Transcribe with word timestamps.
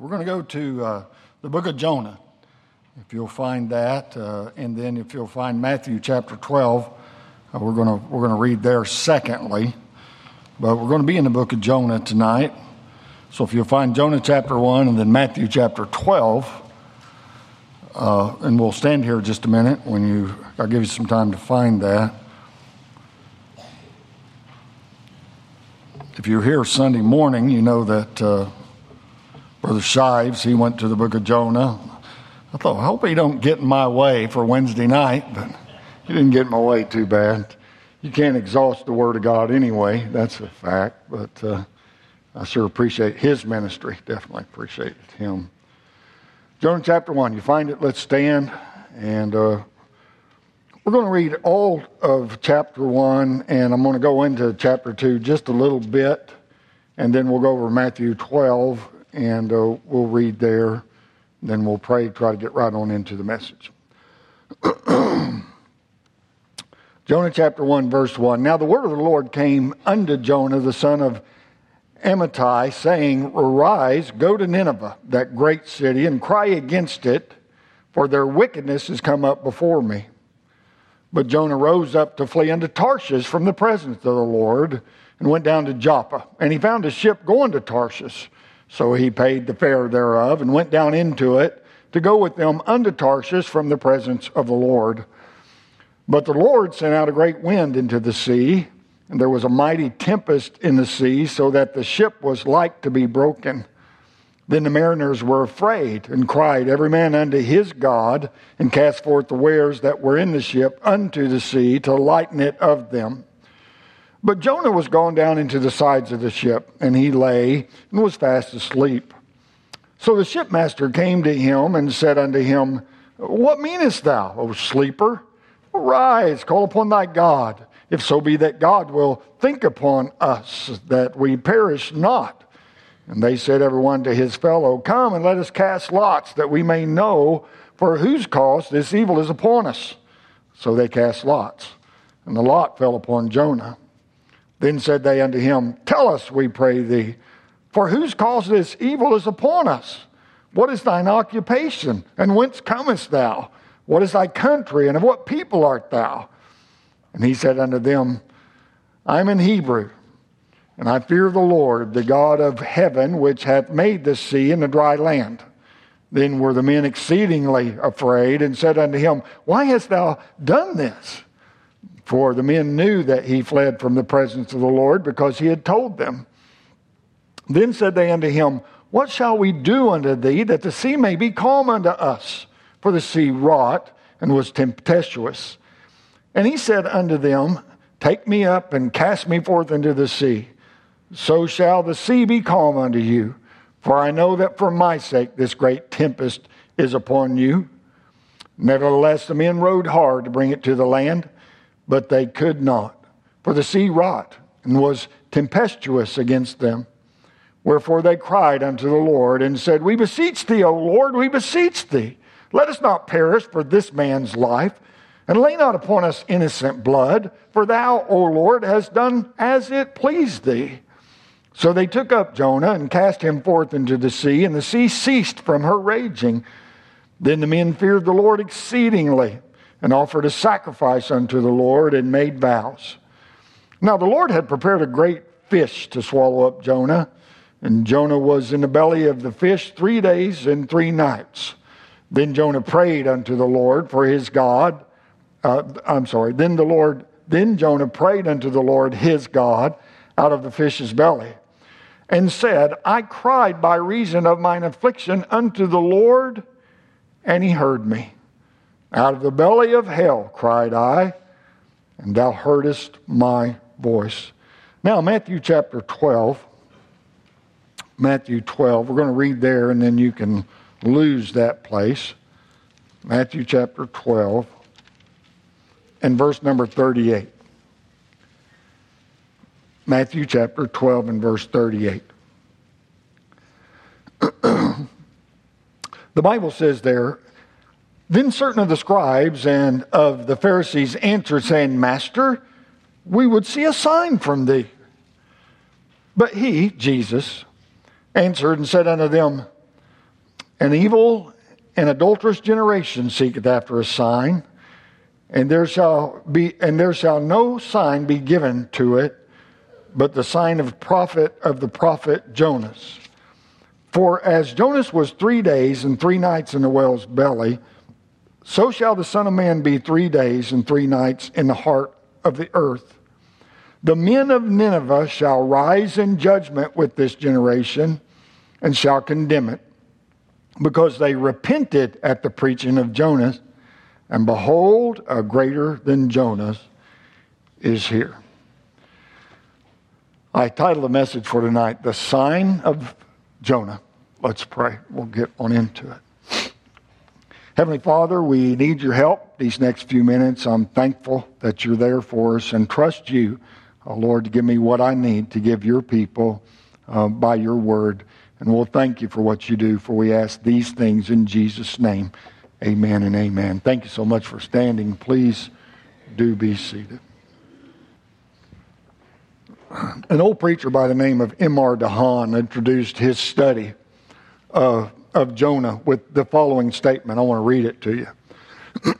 We're 0.00 0.08
going 0.08 0.20
to 0.20 0.24
go 0.24 0.40
to 0.40 0.82
uh, 0.82 1.04
the 1.42 1.50
book 1.50 1.66
of 1.66 1.76
Jonah, 1.76 2.18
if 3.02 3.12
you'll 3.12 3.28
find 3.28 3.68
that, 3.68 4.16
uh, 4.16 4.50
and 4.56 4.74
then 4.74 4.96
if 4.96 5.12
you'll 5.12 5.26
find 5.26 5.60
Matthew 5.60 6.00
chapter 6.00 6.36
12, 6.36 6.90
uh, 7.52 7.58
we're 7.58 7.74
going 7.74 7.86
to 7.86 8.06
we're 8.06 8.26
going 8.26 8.30
to 8.30 8.40
read 8.40 8.62
there 8.62 8.86
secondly. 8.86 9.74
But 10.58 10.76
we're 10.76 10.88
going 10.88 11.02
to 11.02 11.06
be 11.06 11.18
in 11.18 11.24
the 11.24 11.30
book 11.30 11.52
of 11.52 11.60
Jonah 11.60 12.00
tonight. 12.00 12.54
So 13.30 13.44
if 13.44 13.52
you'll 13.52 13.66
find 13.66 13.94
Jonah 13.94 14.20
chapter 14.20 14.58
1 14.58 14.88
and 14.88 14.98
then 14.98 15.12
Matthew 15.12 15.46
chapter 15.46 15.84
12, 15.84 16.72
uh, 17.94 18.36
and 18.40 18.58
we'll 18.58 18.72
stand 18.72 19.04
here 19.04 19.20
just 19.20 19.44
a 19.44 19.48
minute 19.48 19.84
when 19.84 20.08
you, 20.08 20.34
I'll 20.56 20.66
give 20.66 20.80
you 20.80 20.88
some 20.88 21.04
time 21.04 21.30
to 21.32 21.36
find 21.36 21.82
that. 21.82 22.14
If 26.16 26.26
you're 26.26 26.42
here 26.42 26.64
Sunday 26.64 27.02
morning, 27.02 27.50
you 27.50 27.60
know 27.60 27.84
that 27.84 28.22
uh, 28.22 28.48
Brother 29.60 29.80
Shives, 29.82 30.42
he 30.42 30.54
went 30.54 30.78
to 30.80 30.88
the 30.88 30.96
book 30.96 31.14
of 31.14 31.22
Jonah. 31.22 31.78
I 32.54 32.56
thought, 32.56 32.78
I 32.78 32.84
hope 32.84 33.06
he 33.06 33.14
don't 33.14 33.40
get 33.40 33.58
in 33.58 33.66
my 33.66 33.86
way 33.86 34.26
for 34.26 34.42
Wednesday 34.44 34.86
night, 34.86 35.34
but 35.34 35.54
he 36.04 36.14
didn't 36.14 36.30
get 36.30 36.42
in 36.42 36.50
my 36.50 36.58
way 36.58 36.84
too 36.84 37.04
bad. 37.04 37.54
You 38.00 38.10
can't 38.10 38.38
exhaust 38.38 38.86
the 38.86 38.94
Word 38.94 39.16
of 39.16 39.22
God 39.22 39.50
anyway, 39.50 40.08
that's 40.10 40.40
a 40.40 40.48
fact, 40.48 41.10
but 41.10 41.44
uh, 41.44 41.64
I 42.34 42.44
sure 42.44 42.64
appreciate 42.64 43.16
his 43.16 43.44
ministry. 43.44 43.98
Definitely 44.06 44.44
appreciate 44.44 44.94
him. 45.18 45.50
Jonah 46.60 46.82
chapter 46.82 47.12
1, 47.12 47.34
you 47.34 47.42
find 47.42 47.68
it, 47.68 47.82
let's 47.82 48.00
stand, 48.00 48.50
and 48.96 49.34
uh, 49.34 49.62
we're 50.84 50.92
going 50.92 51.04
to 51.04 51.10
read 51.10 51.34
all 51.42 51.82
of 52.00 52.38
chapter 52.40 52.82
1, 52.82 53.44
and 53.48 53.74
I'm 53.74 53.82
going 53.82 53.92
to 53.92 53.98
go 53.98 54.22
into 54.22 54.54
chapter 54.54 54.94
2 54.94 55.18
just 55.18 55.48
a 55.48 55.52
little 55.52 55.80
bit, 55.80 56.30
and 56.96 57.14
then 57.14 57.28
we'll 57.28 57.40
go 57.40 57.50
over 57.50 57.68
Matthew 57.68 58.14
12 58.14 58.99
and 59.12 59.52
uh, 59.52 59.76
we'll 59.84 60.06
read 60.06 60.38
there. 60.38 60.82
Then 61.42 61.64
we'll 61.64 61.78
pray, 61.78 62.08
try 62.08 62.32
to 62.32 62.36
get 62.36 62.52
right 62.52 62.72
on 62.72 62.90
into 62.90 63.16
the 63.16 63.24
message. 63.24 63.72
Jonah 67.06 67.30
chapter 67.32 67.64
1, 67.64 67.90
verse 67.90 68.18
1. 68.18 68.42
Now 68.42 68.56
the 68.56 68.64
word 68.64 68.84
of 68.84 68.90
the 68.90 68.96
Lord 68.96 69.32
came 69.32 69.74
unto 69.86 70.16
Jonah, 70.16 70.60
the 70.60 70.72
son 70.72 71.00
of 71.00 71.22
Amittai, 72.04 72.72
saying, 72.72 73.32
Arise, 73.34 74.10
go 74.12 74.36
to 74.36 74.46
Nineveh, 74.46 74.96
that 75.08 75.34
great 75.34 75.66
city, 75.66 76.06
and 76.06 76.20
cry 76.20 76.46
against 76.46 77.06
it, 77.06 77.34
for 77.92 78.06
their 78.06 78.26
wickedness 78.26 78.88
has 78.88 79.00
come 79.00 79.24
up 79.24 79.42
before 79.42 79.82
me. 79.82 80.06
But 81.12 81.26
Jonah 81.26 81.56
rose 81.56 81.96
up 81.96 82.16
to 82.18 82.26
flee 82.26 82.50
unto 82.50 82.68
Tarshish 82.68 83.26
from 83.26 83.44
the 83.44 83.52
presence 83.52 83.96
of 83.96 84.02
the 84.02 84.12
Lord, 84.12 84.82
and 85.18 85.28
went 85.28 85.44
down 85.44 85.64
to 85.66 85.74
Joppa. 85.74 86.26
And 86.38 86.52
he 86.52 86.58
found 86.58 86.84
a 86.84 86.90
ship 86.90 87.24
going 87.24 87.52
to 87.52 87.60
Tarshish 87.60 88.30
so 88.70 88.94
he 88.94 89.10
paid 89.10 89.46
the 89.46 89.54
fare 89.54 89.88
thereof 89.88 90.40
and 90.40 90.52
went 90.52 90.70
down 90.70 90.94
into 90.94 91.38
it 91.38 91.64
to 91.92 92.00
go 92.00 92.16
with 92.16 92.36
them 92.36 92.62
unto 92.66 92.92
Tarshish 92.92 93.46
from 93.46 93.68
the 93.68 93.76
presence 93.76 94.30
of 94.34 94.46
the 94.46 94.52
Lord. 94.52 95.04
But 96.08 96.24
the 96.24 96.32
Lord 96.32 96.74
sent 96.74 96.94
out 96.94 97.08
a 97.08 97.12
great 97.12 97.40
wind 97.40 97.76
into 97.76 97.98
the 97.98 98.12
sea, 98.12 98.68
and 99.08 99.20
there 99.20 99.28
was 99.28 99.42
a 99.42 99.48
mighty 99.48 99.90
tempest 99.90 100.58
in 100.58 100.76
the 100.76 100.86
sea, 100.86 101.26
so 101.26 101.50
that 101.50 101.74
the 101.74 101.82
ship 101.82 102.22
was 102.22 102.46
like 102.46 102.80
to 102.82 102.90
be 102.90 103.06
broken. 103.06 103.66
Then 104.46 104.62
the 104.62 104.70
mariners 104.70 105.22
were 105.22 105.42
afraid 105.42 106.08
and 106.08 106.28
cried, 106.28 106.68
every 106.68 106.90
man 106.90 107.14
unto 107.14 107.38
his 107.38 107.72
God, 107.72 108.30
and 108.58 108.72
cast 108.72 109.02
forth 109.02 109.28
the 109.28 109.34
wares 109.34 109.80
that 109.80 110.00
were 110.00 110.16
in 110.16 110.32
the 110.32 110.40
ship 110.40 110.80
unto 110.82 111.26
the 111.26 111.40
sea 111.40 111.80
to 111.80 111.94
lighten 111.94 112.40
it 112.40 112.56
of 112.58 112.90
them. 112.90 113.24
But 114.22 114.40
Jonah 114.40 114.70
was 114.70 114.88
gone 114.88 115.14
down 115.14 115.38
into 115.38 115.58
the 115.58 115.70
sides 115.70 116.12
of 116.12 116.20
the 116.20 116.30
ship, 116.30 116.70
and 116.80 116.94
he 116.94 117.10
lay 117.10 117.66
and 117.90 118.02
was 118.02 118.16
fast 118.16 118.52
asleep. 118.52 119.14
So 119.98 120.16
the 120.16 120.24
shipmaster 120.24 120.92
came 120.92 121.22
to 121.22 121.34
him 121.34 121.74
and 121.74 121.92
said 121.92 122.18
unto 122.18 122.40
him, 122.40 122.82
What 123.16 123.60
meanest 123.60 124.04
thou, 124.04 124.34
O 124.36 124.52
sleeper? 124.52 125.22
Arise, 125.72 126.44
call 126.44 126.64
upon 126.64 126.88
thy 126.88 127.06
God, 127.06 127.64
if 127.90 128.02
so 128.02 128.20
be 128.20 128.36
that 128.36 128.60
God 128.60 128.90
will 128.90 129.22
think 129.38 129.62
upon 129.64 130.10
us, 130.20 130.80
that 130.88 131.16
we 131.16 131.36
perish 131.36 131.92
not. 131.92 132.44
And 133.06 133.22
they 133.22 133.36
said, 133.36 133.62
everyone 133.62 134.04
to 134.04 134.14
his 134.14 134.36
fellow, 134.36 134.78
Come 134.78 135.14
and 135.14 135.24
let 135.24 135.38
us 135.38 135.50
cast 135.50 135.92
lots, 135.92 136.32
that 136.34 136.50
we 136.50 136.62
may 136.62 136.86
know 136.86 137.46
for 137.76 137.98
whose 137.98 138.26
cause 138.26 138.68
this 138.68 138.92
evil 138.94 139.18
is 139.18 139.30
upon 139.30 139.66
us. 139.66 139.96
So 140.54 140.74
they 140.74 140.88
cast 140.88 141.24
lots, 141.24 141.70
and 142.26 142.36
the 142.36 142.42
lot 142.42 142.78
fell 142.78 142.94
upon 142.94 143.30
Jonah. 143.30 143.78
Then 144.60 144.78
said 144.78 145.02
they 145.02 145.20
unto 145.20 145.38
him, 145.38 145.76
Tell 145.86 146.08
us, 146.08 146.30
we 146.30 146.46
pray 146.46 146.80
thee, 146.82 147.16
for 147.72 147.88
whose 147.88 148.14
cause 148.14 148.46
this 148.46 148.76
evil 148.78 149.14
is 149.14 149.26
upon 149.26 149.66
us? 149.66 150.00
What 150.52 150.70
is 150.70 150.82
thine 150.82 151.08
occupation? 151.08 152.04
And 152.16 152.36
whence 152.36 152.60
comest 152.60 153.10
thou? 153.10 153.50
What 153.86 154.02
is 154.02 154.12
thy 154.12 154.26
country? 154.26 154.88
And 154.88 154.96
of 154.96 155.02
what 155.02 155.26
people 155.26 155.64
art 155.64 155.90
thou? 155.90 156.28
And 157.14 157.24
he 157.24 157.34
said 157.34 157.58
unto 157.58 157.78
them, 157.78 158.20
I 159.06 159.20
am 159.20 159.28
an 159.28 159.38
Hebrew, 159.38 159.90
and 160.76 160.88
I 160.88 161.00
fear 161.00 161.30
the 161.30 161.40
Lord, 161.40 161.94
the 161.94 162.04
God 162.04 162.40
of 162.40 162.60
heaven, 162.60 163.18
which 163.18 163.44
hath 163.44 163.70
made 163.70 164.04
the 164.04 164.14
sea 164.14 164.52
and 164.52 164.62
the 164.62 164.68
dry 164.68 164.96
land. 164.96 165.42
Then 166.12 166.38
were 166.38 166.52
the 166.52 166.62
men 166.62 166.84
exceedingly 166.84 167.76
afraid, 167.80 168.42
and 168.42 168.56
said 168.56 168.76
unto 168.78 168.98
him, 168.98 169.22
Why 169.44 169.64
hast 169.64 169.88
thou 169.88 170.18
done 170.42 170.76
this? 170.76 171.22
For 172.10 172.34
the 172.34 172.42
men 172.42 172.74
knew 172.74 173.04
that 173.04 173.26
he 173.26 173.40
fled 173.40 173.78
from 173.78 173.94
the 173.94 174.02
presence 174.02 174.52
of 174.52 174.58
the 174.58 174.66
Lord 174.66 175.04
because 175.04 175.38
he 175.38 175.46
had 175.46 175.64
told 175.64 175.96
them. 175.96 176.26
Then 177.48 177.72
said 177.72 177.94
they 177.94 178.10
unto 178.10 178.28
him, 178.28 178.62
What 178.90 179.10
shall 179.10 179.38
we 179.38 179.52
do 179.52 179.90
unto 179.90 180.16
thee 180.16 180.42
that 180.42 180.62
the 180.62 180.72
sea 180.72 180.96
may 180.96 181.14
be 181.14 181.30
calm 181.30 181.70
unto 181.70 181.90
us? 181.90 182.48
For 182.80 182.90
the 182.90 183.00
sea 183.00 183.30
wrought 183.30 183.96
and 184.20 184.34
was 184.34 184.50
tempestuous. 184.50 185.56
And 186.34 186.48
he 186.48 186.56
said 186.56 186.84
unto 186.84 187.16
them, 187.16 187.60
Take 188.00 188.26
me 188.26 188.44
up 188.44 188.74
and 188.74 188.92
cast 188.92 189.28
me 189.28 189.38
forth 189.38 189.70
into 189.70 189.94
the 189.94 190.08
sea. 190.08 190.48
So 191.12 191.46
shall 191.46 191.84
the 191.84 191.94
sea 191.94 192.24
be 192.24 192.40
calm 192.40 192.76
unto 192.76 192.98
you. 192.98 193.36
For 193.82 193.96
I 193.96 194.10
know 194.10 194.34
that 194.34 194.58
for 194.58 194.72
my 194.72 194.98
sake 194.98 195.36
this 195.36 195.54
great 195.54 195.92
tempest 195.92 196.48
is 196.76 196.92
upon 196.92 197.36
you. 197.36 197.68
Nevertheless, 198.58 199.28
the 199.28 199.34
men 199.34 199.60
rowed 199.60 199.86
hard 199.86 200.24
to 200.24 200.30
bring 200.30 200.50
it 200.50 200.64
to 200.64 200.74
the 200.74 200.86
land 200.86 201.28
but 201.90 202.08
they 202.08 202.24
could 202.24 202.62
not. 202.62 203.04
For 203.42 203.52
the 203.52 203.64
sea 203.64 203.90
wrought 203.90 204.36
and 204.62 204.80
was 204.80 205.08
tempestuous 205.32 206.18
against 206.18 206.60
them. 206.60 206.86
Wherefore 207.64 208.00
they 208.00 208.16
cried 208.16 208.62
unto 208.62 208.88
the 208.88 208.94
Lord 208.94 209.42
and 209.42 209.58
said, 209.58 209.82
We 209.82 209.96
beseech 209.96 210.46
thee, 210.46 210.62
O 210.62 210.72
Lord, 210.72 211.16
we 211.16 211.28
beseech 211.28 211.88
thee. 211.88 212.16
Let 212.52 212.68
us 212.68 212.80
not 212.80 213.08
perish 213.08 213.44
for 213.44 213.64
this 213.64 213.92
man's 213.92 214.36
life, 214.36 214.80
and 215.26 215.40
lay 215.40 215.56
not 215.56 215.74
upon 215.74 216.04
us 216.04 216.24
innocent 216.28 216.84
blood, 216.84 217.32
for 217.50 217.66
thou, 217.66 218.06
O 218.08 218.24
Lord, 218.24 218.64
hast 218.64 218.94
done 218.94 219.32
as 219.36 219.70
it 219.72 219.96
pleased 219.96 220.44
thee. 220.44 220.80
So 221.54 221.72
they 221.72 221.86
took 221.86 222.12
up 222.12 222.34
Jonah 222.36 222.72
and 222.72 222.88
cast 222.88 223.20
him 223.20 223.42
forth 223.42 223.74
into 223.74 223.96
the 223.96 224.10
sea, 224.10 224.44
and 224.44 224.54
the 224.54 224.62
sea 224.62 224.86
ceased 224.86 225.40
from 225.40 225.64
her 225.64 225.78
raging. 225.78 226.44
Then 227.18 227.40
the 227.40 227.48
men 227.48 227.74
feared 227.74 228.04
the 228.04 228.12
Lord 228.12 228.38
exceedingly 228.38 229.40
and 229.82 229.92
offered 229.92 230.24
a 230.24 230.30
sacrifice 230.30 231.10
unto 231.10 231.40
the 231.40 231.48
Lord 231.48 231.94
and 231.94 232.12
made 232.12 232.38
vows. 232.38 232.96
Now 233.80 233.96
the 233.96 234.06
Lord 234.06 234.30
had 234.30 234.48
prepared 234.48 234.82
a 234.82 234.86
great 234.86 235.22
fish 235.48 235.88
to 235.90 236.02
swallow 236.02 236.46
up 236.46 236.62
Jonah, 236.62 237.08
and 237.62 237.86
Jonah 237.86 238.18
was 238.18 238.52
in 238.52 238.60
the 238.60 238.68
belly 238.68 239.06
of 239.06 239.22
the 239.22 239.32
fish 239.32 239.72
three 239.74 240.00
days 240.00 240.46
and 240.46 240.68
three 240.68 240.90
nights. 240.90 241.54
Then 242.10 242.34
Jonah 242.34 242.60
prayed 242.60 243.06
unto 243.06 243.36
the 243.36 243.46
Lord 243.46 243.90
for 243.90 244.06
his 244.06 244.30
God. 244.30 244.84
Uh, 245.42 245.62
I'm 245.86 246.06
sorry. 246.06 246.32
Then 246.32 246.56
the 246.56 246.64
Lord, 246.64 247.06
then 247.28 247.56
Jonah 247.56 247.88
prayed 247.88 248.26
unto 248.26 248.50
the 248.50 248.62
Lord 248.62 248.94
his 248.94 249.26
God 249.26 249.74
out 250.18 250.32
of 250.32 250.42
the 250.42 250.50
fish's 250.50 250.92
belly, 250.92 251.32
and 252.08 252.30
said, 252.30 252.74
I 252.84 253.02
cried 253.02 253.60
by 253.62 253.76
reason 253.76 254.26
of 254.26 254.38
mine 254.40 254.64
affliction 254.64 255.24
unto 255.30 255.66
the 255.66 255.80
Lord, 255.80 256.42
and 257.24 257.42
he 257.42 257.50
heard 257.50 257.86
me. 257.86 258.14
Out 258.92 259.14
of 259.14 259.22
the 259.22 259.30
belly 259.30 259.72
of 259.72 259.86
hell 259.86 260.30
cried 260.34 260.74
I, 260.74 261.14
and 261.98 262.14
thou 262.14 262.32
heardest 262.32 262.98
my 263.06 263.56
voice. 263.78 264.32
Now, 264.82 265.00
Matthew 265.00 265.38
chapter 265.40 265.80
12. 265.82 266.44
Matthew 267.98 268.40
12. 268.40 268.88
We're 268.88 268.96
going 268.96 269.08
to 269.08 269.12
read 269.12 269.40
there, 269.40 269.70
and 269.70 269.80
then 269.80 269.98
you 269.98 270.10
can 270.10 270.44
lose 270.82 271.32
that 271.34 271.62
place. 271.62 272.14
Matthew 273.04 273.44
chapter 273.44 273.86
12 273.86 274.46
and 276.02 276.18
verse 276.18 276.42
number 276.42 276.66
38. 276.66 277.28
Matthew 279.86 280.24
chapter 280.26 280.66
12 280.66 281.08
and 281.08 281.22
verse 281.22 281.46
38. 281.46 282.02
the 284.20 284.86
Bible 286.14 286.50
says 286.50 286.80
there, 286.82 287.18
then 288.10 288.32
certain 288.32 288.60
of 288.60 288.68
the 288.68 288.76
scribes 288.76 289.46
and 289.46 289.84
of 289.92 290.26
the 290.26 290.34
Pharisees 290.34 290.96
answered, 290.96 291.44
saying, 291.44 291.78
Master, 291.78 292.42
we 293.06 293.24
would 293.24 293.46
see 293.46 293.64
a 293.64 293.72
sign 293.72 294.18
from 294.18 294.46
thee. 294.46 294.66
But 296.16 296.34
he, 296.34 296.70
Jesus, 296.70 297.44
answered 298.16 298.58
and 298.58 298.68
said 298.68 298.88
unto 298.88 299.06
them, 299.06 299.46
An 300.58 300.74
evil 300.74 301.32
and 301.76 301.88
adulterous 301.88 302.40
generation 302.40 303.10
seeketh 303.10 303.46
after 303.46 303.78
a 303.78 303.84
sign, 303.84 304.42
and 305.30 305.48
there 305.48 305.66
shall 305.66 306.20
be 306.30 306.60
and 306.60 306.80
there 306.80 306.92
shall 306.92 307.20
no 307.20 307.58
sign 307.58 308.06
be 308.06 308.18
given 308.18 308.68
to 308.72 308.98
it, 308.98 309.16
but 309.94 310.14
the 310.14 310.24
sign 310.24 310.58
of 310.58 310.80
prophet 310.80 311.38
of 311.44 311.60
the 311.60 311.68
prophet 311.68 312.32
Jonas. 312.32 312.98
For 313.92 314.20
as 314.24 314.52
Jonas 314.52 314.92
was 314.92 315.12
three 315.12 315.42
days 315.42 315.84
and 315.84 315.98
three 315.98 316.18
nights 316.18 316.54
in 316.54 316.62
the 316.62 316.68
whale's 316.68 317.06
belly, 317.06 317.60
so 318.44 318.70
shall 318.70 318.94
the 318.94 319.04
Son 319.04 319.26
of 319.26 319.32
Man 319.32 319.62
be 319.62 319.78
three 319.78 320.08
days 320.08 320.52
and 320.52 320.66
three 320.66 320.86
nights 320.86 321.30
in 321.34 321.46
the 321.46 321.54
heart 321.54 321.94
of 322.24 322.36
the 322.36 322.48
earth. 322.54 322.98
The 323.82 323.96
men 323.96 324.30
of 324.30 324.42
Nineveh 324.42 325.08
shall 325.08 325.46
rise 325.46 325.96
in 325.98 326.18
judgment 326.18 326.76
with 326.76 326.96
this 326.96 327.14
generation 327.14 328.00
and 328.60 328.76
shall 328.76 329.00
condemn 329.00 329.48
it, 329.48 329.60
because 330.60 330.98
they 330.98 331.14
repented 331.14 331.98
at 332.02 332.22
the 332.22 332.28
preaching 332.28 332.76
of 332.76 332.92
Jonas, 332.92 333.40
and 334.10 334.26
behold, 334.26 335.02
a 335.06 335.22
greater 335.22 335.80
than 335.82 336.10
Jonas 336.10 336.58
is 337.60 337.86
here. 337.86 338.16
I 340.34 340.48
title 340.48 340.82
the 340.82 340.88
message 340.88 341.26
for 341.26 341.40
tonight, 341.40 341.82
The 341.82 341.94
Sign 341.94 342.60
of 342.60 342.94
Jonah. 343.40 343.80
Let's 344.22 344.44
pray. 344.44 344.78
We'll 344.90 345.06
get 345.06 345.30
on 345.38 345.52
into 345.52 345.90
it. 345.90 345.98
Heavenly 347.56 347.78
Father, 347.78 348.22
we 348.22 348.54
need 348.54 348.80
your 348.80 348.92
help 348.92 349.36
these 349.38 349.58
next 349.58 349.88
few 349.88 350.04
minutes. 350.04 350.46
I'm 350.46 350.66
thankful 350.66 351.28
that 351.40 351.64
you're 351.64 351.76
there 351.76 352.00
for 352.00 352.36
us 352.36 352.52
and 352.52 352.70
trust 352.70 353.10
you, 353.10 353.40
oh 353.86 353.94
Lord, 353.94 354.24
to 354.24 354.30
give 354.30 354.44
me 354.44 354.58
what 354.58 354.80
I 354.80 354.94
need 354.94 355.30
to 355.32 355.40
give 355.40 355.64
your 355.64 355.82
people 355.82 356.42
uh, 356.86 357.08
by 357.08 357.34
your 357.34 357.56
word. 357.56 358.04
And 358.38 358.52
we'll 358.54 358.66
thank 358.66 359.02
you 359.02 359.08
for 359.08 359.20
what 359.20 359.48
you 359.48 359.56
do, 359.56 359.78
for 359.78 359.94
we 359.96 360.12
ask 360.12 360.42
these 360.42 360.72
things 360.72 361.10
in 361.10 361.26
Jesus' 361.26 361.78
name. 361.78 362.12
Amen 362.62 363.02
and 363.02 363.16
amen. 363.16 363.60
Thank 363.60 363.84
you 363.84 363.90
so 363.90 364.04
much 364.04 364.26
for 364.26 364.38
standing. 364.38 364.94
Please 364.94 365.50
do 366.16 366.36
be 366.36 366.54
seated. 366.54 367.00
An 369.70 370.20
old 370.20 370.38
preacher 370.38 370.70
by 370.70 370.88
the 370.88 370.94
name 370.94 371.20
of 371.20 371.34
M.R. 371.40 371.76
DeHaan 371.76 372.38
introduced 372.38 372.98
his 372.98 373.18
study 373.18 373.74
of, 374.50 374.92
of 375.14 375.34
Jonah 375.34 375.80
with 375.84 376.14
the 376.14 376.24
following 376.24 376.72
statement. 376.72 377.18
I 377.18 377.22
want 377.22 377.38
to 377.38 377.42
read 377.42 377.64
it 377.64 377.80
to 377.82 378.06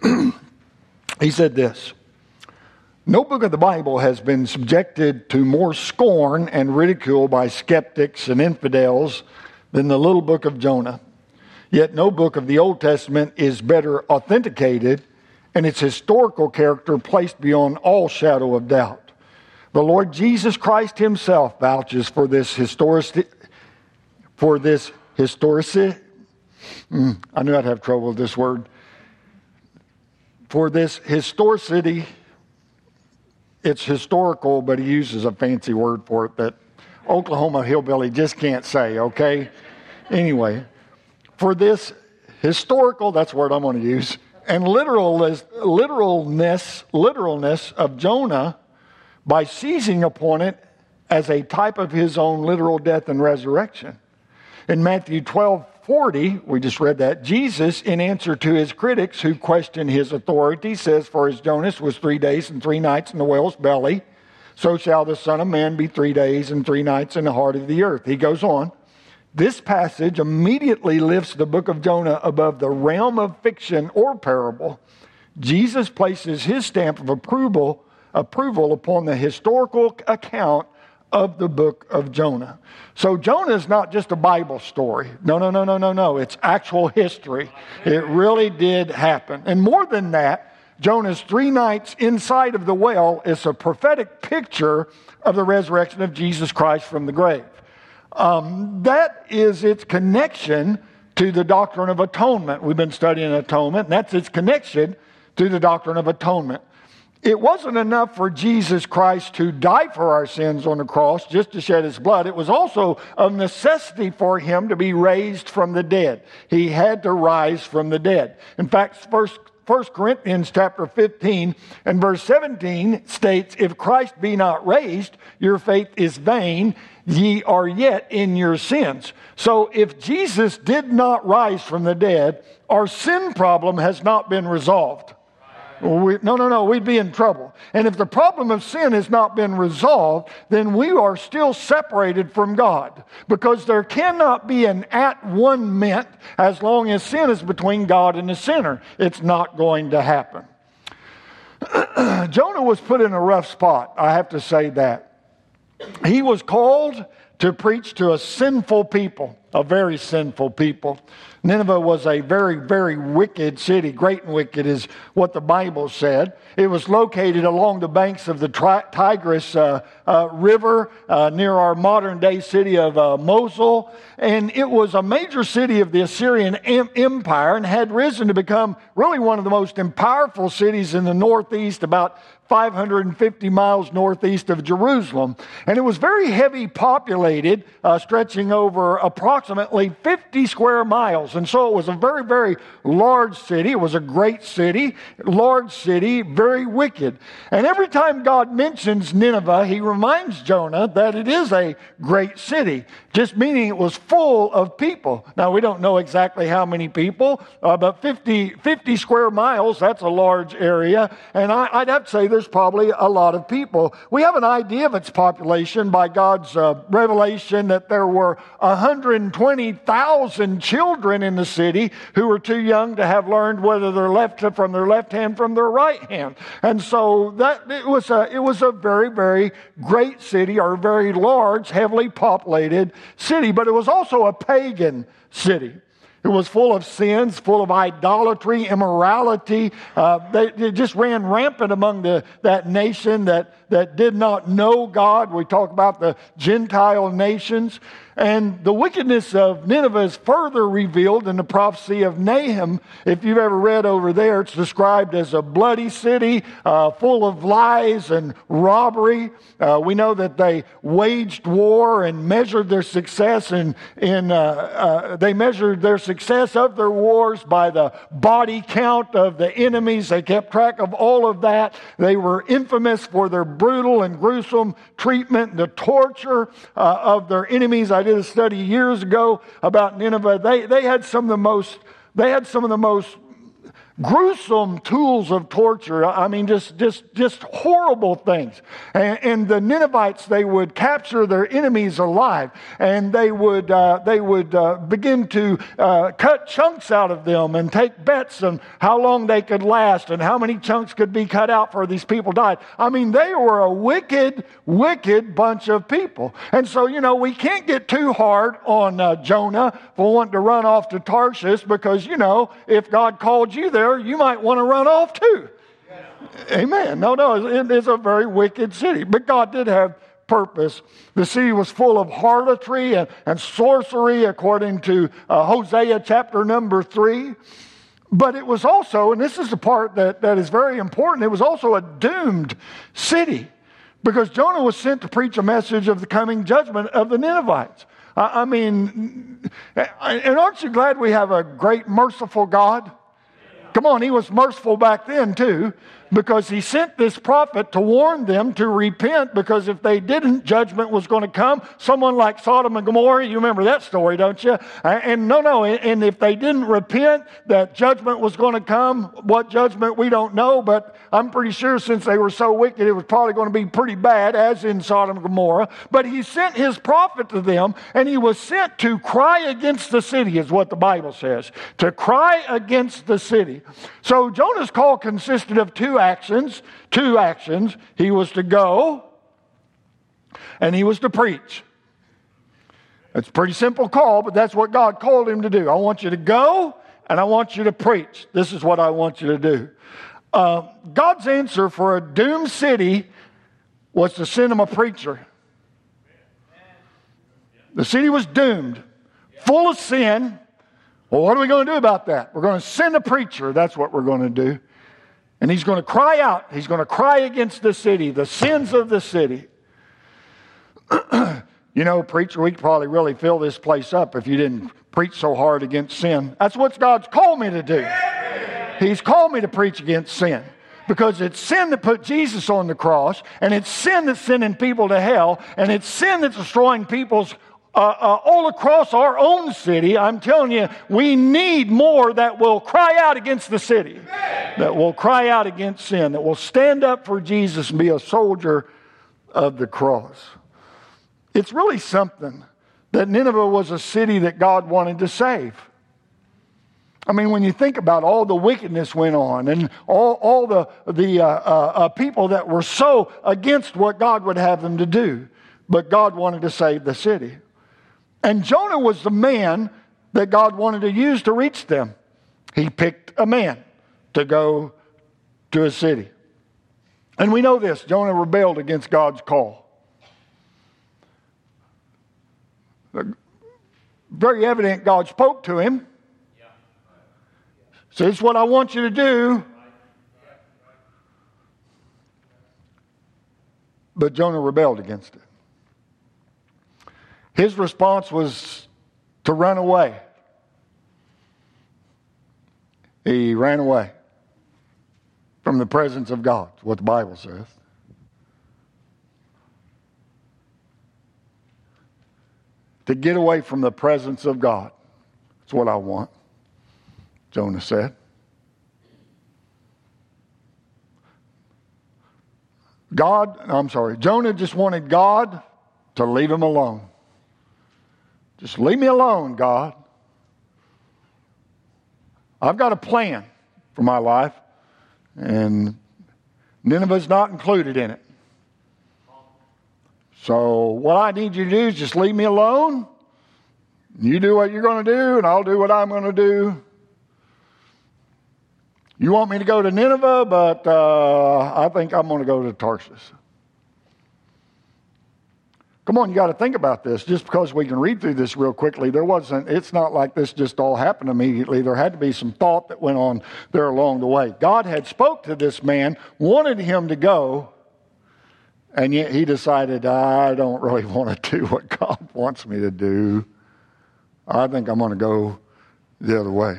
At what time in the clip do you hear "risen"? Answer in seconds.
177.91-178.29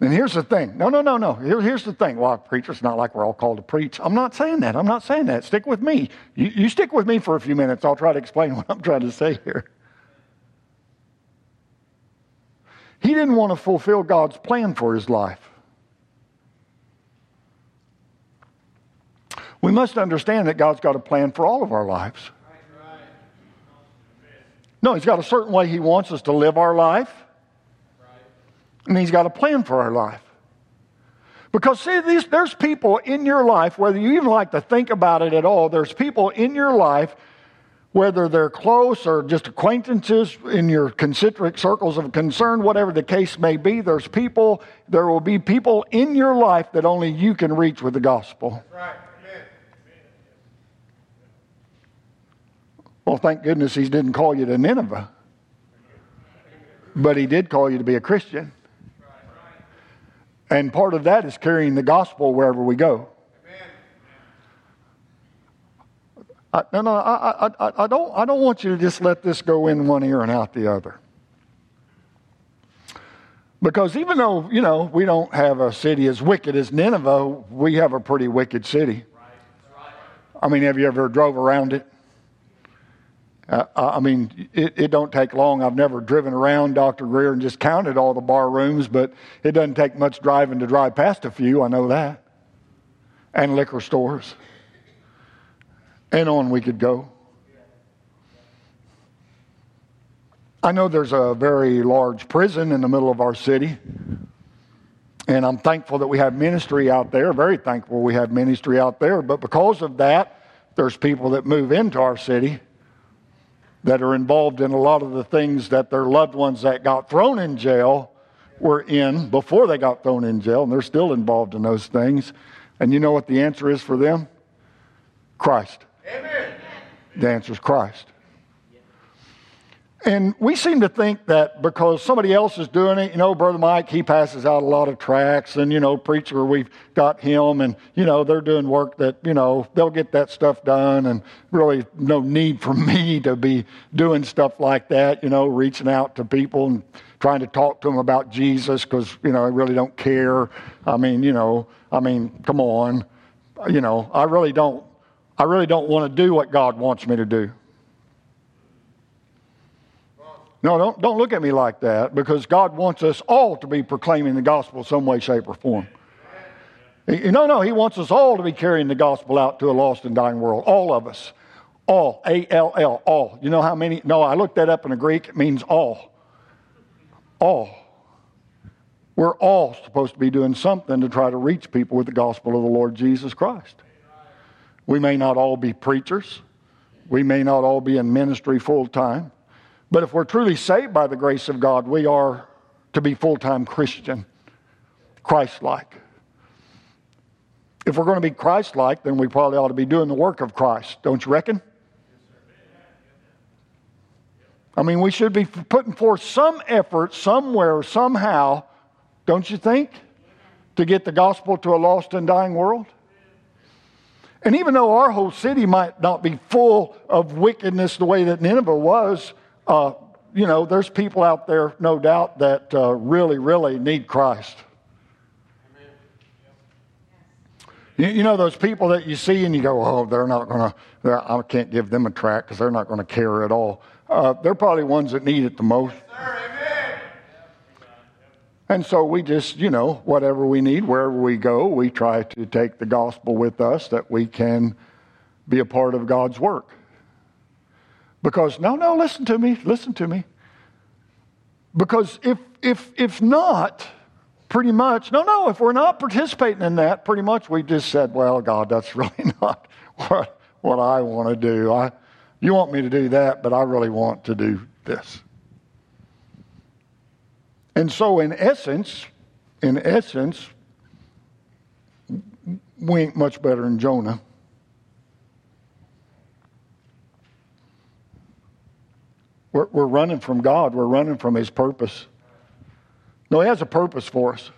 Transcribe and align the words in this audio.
And 0.00 0.12
here's 0.12 0.34
the 0.34 0.44
thing. 0.44 0.78
No, 0.78 0.88
no, 0.88 1.02
no, 1.02 1.16
no. 1.16 1.34
Here, 1.34 1.60
here's 1.60 1.82
the 1.82 1.92
thing. 1.92 2.16
Well, 2.18 2.38
preacher, 2.38 2.70
it's 2.70 2.82
not 2.82 2.96
like 2.96 3.14
we're 3.14 3.24
all 3.24 3.32
called 3.32 3.56
to 3.56 3.62
preach. 3.62 3.98
I'm 4.00 4.14
not 4.14 4.32
saying 4.32 4.60
that. 4.60 4.76
I'm 4.76 4.86
not 4.86 5.02
saying 5.02 5.26
that. 5.26 5.42
Stick 5.42 5.66
with 5.66 5.82
me. 5.82 6.08
You, 6.36 6.46
you 6.46 6.68
stick 6.68 6.92
with 6.92 7.06
me 7.06 7.18
for 7.18 7.34
a 7.34 7.40
few 7.40 7.56
minutes. 7.56 7.84
I'll 7.84 7.96
try 7.96 8.12
to 8.12 8.18
explain 8.18 8.54
what 8.56 8.66
I'm 8.68 8.80
trying 8.80 9.00
to 9.00 9.10
say 9.10 9.38
here. 9.44 9.64
He 13.00 13.08
didn't 13.08 13.34
want 13.34 13.50
to 13.50 13.56
fulfill 13.56 14.02
God's 14.02 14.36
plan 14.36 14.74
for 14.74 14.94
his 14.94 15.08
life. 15.08 15.40
We 19.60 19.72
must 19.72 19.98
understand 19.98 20.48
that 20.48 20.56
God's 20.56 20.80
got 20.80 20.94
a 20.94 21.00
plan 21.00 21.32
for 21.32 21.44
all 21.44 21.62
of 21.62 21.72
our 21.72 21.84
lives. 21.84 22.30
No, 24.80 24.94
He's 24.94 25.04
got 25.04 25.18
a 25.18 25.24
certain 25.24 25.52
way 25.52 25.66
He 25.66 25.80
wants 25.80 26.12
us 26.12 26.22
to 26.22 26.32
live 26.32 26.56
our 26.56 26.74
life, 26.74 27.12
and 28.88 28.98
He's 28.98 29.10
got 29.10 29.26
a 29.26 29.30
plan 29.30 29.62
for 29.62 29.80
our 29.80 29.92
life. 29.92 30.22
Because, 31.52 31.80
see, 31.80 32.00
these, 32.00 32.26
there's 32.26 32.54
people 32.54 32.98
in 32.98 33.24
your 33.24 33.44
life, 33.44 33.78
whether 33.78 33.98
you 33.98 34.12
even 34.12 34.26
like 34.26 34.50
to 34.50 34.60
think 34.60 34.90
about 34.90 35.22
it 35.22 35.32
at 35.32 35.44
all, 35.44 35.68
there's 35.68 35.92
people 35.92 36.28
in 36.30 36.54
your 36.54 36.74
life, 36.74 37.16
whether 37.92 38.28
they're 38.28 38.50
close 38.50 39.06
or 39.06 39.22
just 39.22 39.48
acquaintances 39.48 40.36
in 40.52 40.68
your 40.68 40.90
concentric 40.90 41.56
circles 41.56 41.96
of 41.96 42.12
concern, 42.12 42.62
whatever 42.62 42.92
the 42.92 43.02
case 43.02 43.38
may 43.38 43.56
be, 43.56 43.80
there's 43.80 44.06
people, 44.06 44.62
there 44.88 45.06
will 45.06 45.20
be 45.20 45.38
people 45.38 45.86
in 45.90 46.14
your 46.14 46.34
life 46.34 46.70
that 46.72 46.84
only 46.84 47.10
you 47.10 47.34
can 47.34 47.54
reach 47.54 47.80
with 47.80 47.94
the 47.94 48.00
gospel. 48.00 48.62
Right. 48.72 48.96
Amen. 49.24 49.42
Well, 53.06 53.16
thank 53.16 53.42
goodness 53.42 53.74
he 53.74 53.88
didn't 53.88 54.12
call 54.12 54.34
you 54.34 54.44
to 54.44 54.58
Nineveh. 54.58 55.10
But 56.94 57.16
he 57.16 57.26
did 57.26 57.48
call 57.48 57.70
you 57.70 57.78
to 57.78 57.84
be 57.84 57.94
a 57.94 58.00
Christian. 58.00 58.52
And 60.50 60.72
part 60.72 60.94
of 60.94 61.04
that 61.04 61.24
is 61.24 61.36
carrying 61.36 61.74
the 61.74 61.82
gospel 61.82 62.34
wherever 62.34 62.62
we 62.62 62.74
go. 62.74 63.08
I, 66.52 66.62
no, 66.72 66.80
no, 66.80 66.94
I, 66.94 67.46
I, 67.46 67.84
I, 67.84 67.86
don't, 67.86 68.10
I 68.14 68.24
don't 68.24 68.40
want 68.40 68.64
you 68.64 68.70
to 68.70 68.78
just 68.78 69.02
let 69.02 69.22
this 69.22 69.42
go 69.42 69.66
in 69.66 69.86
one 69.86 70.02
ear 70.02 70.22
and 70.22 70.30
out 70.30 70.54
the 70.54 70.72
other. 70.72 70.98
Because 73.60 73.96
even 73.96 74.16
though, 74.16 74.48
you 74.50 74.62
know, 74.62 74.84
we 74.84 75.04
don't 75.04 75.32
have 75.34 75.60
a 75.60 75.72
city 75.72 76.06
as 76.06 76.22
wicked 76.22 76.56
as 76.56 76.72
Nineveh, 76.72 77.26
we 77.50 77.74
have 77.74 77.92
a 77.92 78.00
pretty 78.00 78.28
wicked 78.28 78.64
city. 78.64 79.04
I 80.40 80.48
mean, 80.48 80.62
have 80.62 80.78
you 80.78 80.86
ever 80.86 81.08
drove 81.08 81.36
around 81.36 81.72
it? 81.72 81.86
Uh, 83.48 83.64
I 83.74 84.00
mean, 84.00 84.48
it, 84.52 84.74
it, 84.76 84.90
don't 84.90 85.10
take 85.10 85.32
long. 85.32 85.62
I've 85.62 85.74
never 85.74 86.02
driven 86.02 86.34
around 86.34 86.74
Dr. 86.74 87.06
Greer 87.06 87.32
and 87.32 87.40
just 87.40 87.58
counted 87.58 87.96
all 87.96 88.12
the 88.12 88.20
bar 88.20 88.50
rooms, 88.50 88.88
but 88.88 89.14
it 89.42 89.52
doesn't 89.52 89.74
take 89.74 89.96
much 89.96 90.20
driving 90.20 90.58
to 90.58 90.66
drive 90.66 90.94
past 90.94 91.24
a 91.24 91.30
few. 91.30 91.62
I 91.62 91.68
know 91.68 91.88
that. 91.88 92.22
And 93.32 93.56
liquor 93.56 93.80
stores. 93.80 94.34
And 96.12 96.28
on 96.28 96.50
we 96.50 96.60
could 96.60 96.78
go. 96.78 97.10
I 100.62 100.72
know 100.72 100.88
there's 100.88 101.12
a 101.12 101.34
very 101.34 101.82
large 101.82 102.28
prison 102.28 102.72
in 102.72 102.82
the 102.82 102.88
middle 102.88 103.10
of 103.10 103.22
our 103.22 103.34
city. 103.34 103.78
And 105.26 105.46
I'm 105.46 105.58
thankful 105.58 105.98
that 105.98 106.06
we 106.06 106.18
have 106.18 106.34
ministry 106.34 106.90
out 106.90 107.12
there, 107.12 107.32
very 107.32 107.56
thankful 107.56 108.02
we 108.02 108.12
have 108.14 108.30
ministry 108.30 108.78
out 108.78 109.00
there. 109.00 109.22
But 109.22 109.40
because 109.40 109.80
of 109.80 109.96
that, 109.98 110.42
there's 110.74 110.96
people 110.98 111.30
that 111.30 111.46
move 111.46 111.72
into 111.72 111.98
our 111.98 112.16
city 112.18 112.60
that 113.88 114.02
are 114.02 114.14
involved 114.14 114.60
in 114.60 114.72
a 114.72 114.76
lot 114.76 115.02
of 115.02 115.12
the 115.12 115.24
things 115.24 115.70
that 115.70 115.88
their 115.88 116.04
loved 116.04 116.34
ones 116.34 116.60
that 116.60 116.84
got 116.84 117.08
thrown 117.08 117.38
in 117.38 117.56
jail 117.56 118.12
were 118.60 118.82
in 118.82 119.30
before 119.30 119.66
they 119.66 119.78
got 119.78 120.02
thrown 120.02 120.24
in 120.24 120.42
jail, 120.42 120.64
and 120.64 120.70
they're 120.70 120.82
still 120.82 121.14
involved 121.14 121.54
in 121.54 121.62
those 121.62 121.86
things. 121.86 122.34
And 122.80 122.92
you 122.92 123.00
know 123.00 123.12
what 123.12 123.26
the 123.26 123.40
answer 123.40 123.70
is 123.70 123.80
for 123.80 123.96
them? 123.96 124.28
Christ. 125.38 125.86
Amen. 126.06 126.52
The 127.16 127.30
answer 127.30 127.52
is 127.52 127.58
Christ. 127.58 128.04
And 130.04 130.34
we 130.38 130.54
seem 130.54 130.80
to 130.82 130.88
think 130.88 131.26
that 131.26 131.60
because 131.60 132.02
somebody 132.02 132.32
else 132.32 132.56
is 132.56 132.68
doing 132.68 132.98
it, 132.98 133.10
you 133.10 133.18
know, 133.18 133.34
Brother 133.34 133.58
Mike, 133.58 133.88
he 133.88 134.04
passes 134.04 134.46
out 134.46 134.62
a 134.62 134.66
lot 134.66 134.88
of 134.88 134.98
tracts, 134.98 135.56
and, 135.56 135.72
you 135.72 135.80
know, 135.80 135.96
preacher, 135.96 136.44
we've 136.44 136.70
got 136.94 137.20
him, 137.20 137.60
and, 137.60 137.74
you 137.96 138.04
know, 138.04 138.22
they're 138.22 138.40
doing 138.40 138.68
work 138.68 138.96
that, 138.98 139.16
you 139.24 139.34
know, 139.34 139.66
they'll 139.74 139.90
get 139.90 140.12
that 140.12 140.30
stuff 140.30 140.62
done, 140.62 141.06
and 141.06 141.22
really 141.50 141.84
no 141.98 142.20
need 142.20 142.60
for 142.60 142.74
me 142.74 143.18
to 143.20 143.34
be 143.34 143.64
doing 143.92 144.22
stuff 144.22 144.60
like 144.60 144.88
that, 144.88 145.24
you 145.24 145.30
know, 145.30 145.46
reaching 145.46 145.88
out 145.88 146.14
to 146.14 146.24
people 146.24 146.66
and 146.66 146.82
trying 147.18 147.40
to 147.40 147.48
talk 147.48 147.80
to 147.80 147.88
them 147.88 147.98
about 147.98 148.30
Jesus 148.30 148.84
because, 148.84 149.18
you 149.24 149.32
know, 149.32 149.44
I 149.44 149.48
really 149.48 149.74
don't 149.74 149.96
care. 149.96 150.48
I 150.86 150.96
mean, 150.96 151.24
you 151.24 151.32
know, 151.32 151.66
I 151.90 151.98
mean, 151.98 152.30
come 152.46 152.60
on. 152.60 153.04
You 153.68 153.80
know, 153.80 154.08
I 154.14 154.22
really 154.22 154.52
don't, 154.52 154.84
I 155.36 155.42
really 155.42 155.66
don't 155.66 155.88
want 155.88 156.08
to 156.08 156.22
do 156.22 156.32
what 156.32 156.52
God 156.52 156.78
wants 156.78 157.04
me 157.08 157.16
to 157.16 157.26
do. 157.26 157.50
No, 160.62 160.76
don't, 160.76 161.00
don't 161.00 161.18
look 161.18 161.32
at 161.32 161.40
me 161.40 161.52
like 161.52 161.80
that 161.80 162.14
because 162.14 162.46
God 162.46 162.76
wants 162.76 163.02
us 163.02 163.20
all 163.22 163.56
to 163.58 163.66
be 163.66 163.82
proclaiming 163.82 164.34
the 164.34 164.42
gospel 164.42 164.82
some 164.82 165.06
way, 165.06 165.20
shape, 165.20 165.46
or 165.46 165.54
form. 165.54 165.86
No, 167.06 167.46
no, 167.46 167.60
He 167.60 167.72
wants 167.72 167.96
us 167.96 168.10
all 168.10 168.36
to 168.36 168.42
be 168.42 168.52
carrying 168.52 168.88
the 168.88 168.94
gospel 168.94 169.38
out 169.38 169.60
to 169.60 169.70
a 169.70 169.72
lost 169.72 170.04
and 170.04 170.14
dying 170.14 170.40
world. 170.40 170.64
All 170.66 170.92
of 170.92 171.06
us. 171.06 171.32
All. 171.86 172.20
A 172.26 172.46
L 172.50 172.74
L. 172.76 173.02
All. 173.06 173.38
You 173.40 173.50
know 173.50 173.62
how 173.62 173.74
many? 173.74 174.02
No, 174.04 174.20
I 174.20 174.34
looked 174.34 174.56
that 174.56 174.68
up 174.68 174.84
in 174.84 174.90
the 174.90 174.96
Greek. 174.96 175.28
It 175.28 175.36
means 175.36 175.62
all. 175.62 176.12
All. 177.38 177.70
We're 179.16 179.36
all 179.36 179.74
supposed 179.84 180.14
to 180.14 180.18
be 180.18 180.30
doing 180.30 180.54
something 180.54 181.00
to 181.00 181.08
try 181.08 181.30
to 181.30 181.36
reach 181.36 181.70
people 181.70 181.96
with 181.96 182.06
the 182.06 182.12
gospel 182.12 182.56
of 182.56 182.62
the 182.62 182.68
Lord 182.68 182.94
Jesus 182.94 183.32
Christ. 183.32 183.76
We 184.86 184.98
may 184.98 185.16
not 185.16 185.36
all 185.36 185.56
be 185.56 185.72
preachers. 185.72 186.42
We 187.08 187.22
may 187.22 187.42
not 187.42 187.64
all 187.64 187.80
be 187.80 187.96
in 187.96 188.12
ministry 188.12 188.58
full 188.58 188.86
time. 188.86 189.32
But 189.90 190.02
if 190.02 190.12
we're 190.12 190.24
truly 190.24 190.56
saved 190.56 190.92
by 190.92 191.06
the 191.06 191.16
grace 191.16 191.48
of 191.48 191.60
God, 191.60 191.88
we 191.88 192.06
are 192.06 192.46
to 192.92 193.00
be 193.00 193.14
full 193.14 193.36
time 193.36 193.64
Christian, 193.64 194.26
Christ 195.22 195.62
like. 195.62 195.94
If 197.86 197.96
we're 197.96 198.04
going 198.04 198.16
to 198.16 198.20
be 198.20 198.30
Christ 198.30 198.76
like, 198.76 199.02
then 199.02 199.16
we 199.16 199.28
probably 199.28 199.56
ought 199.58 199.68
to 199.68 199.74
be 199.74 199.86
doing 199.86 200.08
the 200.08 200.14
work 200.14 200.40
of 200.42 200.54
Christ, 200.54 200.98
don't 201.02 201.24
you 201.24 201.32
reckon? 201.32 201.62
I 204.76 204.82
mean, 204.82 205.00
we 205.00 205.10
should 205.10 205.32
be 205.32 205.44
putting 205.44 205.92
forth 205.92 206.22
some 206.22 206.62
effort 206.68 207.14
somewhere, 207.14 207.82
somehow, 207.82 208.62
don't 209.26 209.48
you 209.50 209.56
think, 209.56 209.90
to 210.76 210.84
get 210.84 211.04
the 211.04 211.12
gospel 211.12 211.56
to 211.58 211.74
a 211.74 211.76
lost 211.76 212.14
and 212.14 212.26
dying 212.26 212.54
world? 212.54 212.86
And 214.42 214.54
even 214.54 214.74
though 214.74 214.92
our 214.98 215.10
whole 215.10 215.32
city 215.32 215.66
might 215.66 216.00
not 216.00 216.22
be 216.22 216.38
full 216.48 216.96
of 217.08 217.38
wickedness 217.38 217.96
the 217.96 218.04
way 218.04 218.24
that 218.24 218.40
Nineveh 218.40 218.76
was, 218.76 219.32
uh, 219.68 219.92
you 220.34 220.46
know, 220.46 220.64
there's 220.64 220.88
people 220.88 221.22
out 221.22 221.46
there, 221.46 221.74
no 221.78 221.98
doubt, 221.98 222.38
that 222.38 222.72
uh, 222.74 222.92
really, 222.92 223.38
really 223.38 223.78
need 223.78 224.06
Christ. 224.06 224.56
You, 227.96 228.06
you, 228.06 228.22
know 228.22 228.36
those 228.36 228.56
people 228.56 228.88
that 228.88 229.06
you 229.06 229.16
see 229.16 229.44
and 229.44 229.54
you 229.54 229.60
go, 229.60 229.84
oh, 229.84 230.06
they're 230.06 230.26
not 230.26 230.48
going 230.48 230.72
to, 231.04 231.22
I 231.28 231.42
can't 231.42 231.70
give 231.70 231.90
them 231.90 232.06
a 232.06 232.10
track 232.10 232.44
because 232.44 232.58
they're 232.58 232.70
not 232.70 232.86
going 232.86 232.98
to 232.98 233.04
care 233.04 233.44
at 233.44 233.50
all. 233.50 233.82
Uh, 234.08 234.32
they're 234.34 234.54
probably 234.54 234.84
ones 234.84 235.12
that 235.12 235.24
need 235.24 235.44
it 235.44 235.56
the 235.56 235.62
most. 235.62 235.96
Yes, 236.08 237.00
And 238.68 238.86
so 238.86 239.04
we 239.04 239.22
just, 239.22 239.56
you 239.56 239.70
know, 239.70 239.94
whatever 240.04 240.46
we 240.46 240.60
need, 240.60 240.84
wherever 240.84 241.10
we 241.10 241.36
go, 241.36 241.66
we 241.66 241.90
try 241.90 242.22
to 242.22 242.46
take 242.46 242.78
the 242.78 242.86
gospel 242.86 243.36
with 243.36 243.60
us 243.60 243.88
that 243.88 244.10
we 244.10 244.26
can 244.26 244.76
be 245.48 245.58
a 245.58 245.64
part 245.64 245.94
of 245.94 246.06
God's 246.06 246.38
work. 246.38 246.77
Because, 248.22 248.58
no, 248.58 248.76
no, 248.76 248.96
listen 248.96 249.24
to 249.26 249.38
me, 249.38 249.58
listen 249.64 249.94
to 249.94 250.08
me. 250.08 250.24
Because 251.76 252.18
if, 252.22 252.38
if, 252.62 252.90
if 252.96 253.22
not, 253.22 253.86
pretty 254.48 254.72
much, 254.72 255.12
no, 255.12 255.22
no, 255.22 255.48
if 255.48 255.60
we're 255.60 255.72
not 255.72 255.98
participating 256.00 256.62
in 256.62 256.76
that, 256.76 257.04
pretty 257.04 257.22
much 257.22 257.48
we 257.48 257.62
just 257.62 257.90
said, 257.90 258.12
well, 258.14 258.40
God, 258.40 258.68
that's 258.68 258.96
really 258.96 259.32
not 259.40 259.68
what, 260.08 260.40
what 260.60 260.78
I 260.78 261.02
want 261.02 261.28
to 261.28 261.36
do. 261.36 261.72
I, 261.72 261.92
you 262.40 262.54
want 262.54 262.72
me 262.72 262.82
to 262.82 262.90
do 262.90 263.08
that, 263.10 263.42
but 263.42 263.52
I 263.52 263.62
really 263.62 263.90
want 263.90 264.24
to 264.24 264.34
do 264.34 264.66
this. 264.84 265.20
And 267.74 267.92
so, 267.92 268.18
in 268.18 268.32
essence, 268.32 269.06
in 269.62 269.78
essence, 269.78 270.48
we 272.80 273.02
ain't 273.02 273.16
much 273.16 273.40
better 273.40 273.62
than 273.62 273.78
Jonah. 273.78 274.20
We're, 279.58 279.66
we're 279.72 279.86
running 279.86 280.20
from 280.20 280.40
God. 280.40 280.72
We're 280.72 280.86
running 280.86 281.16
from 281.16 281.34
His 281.34 281.50
purpose. 281.50 282.06
No, 283.28 283.40
He 283.40 283.48
has 283.48 283.60
a 283.60 283.66
purpose 283.66 284.06
for 284.06 284.34
us. 284.34 284.52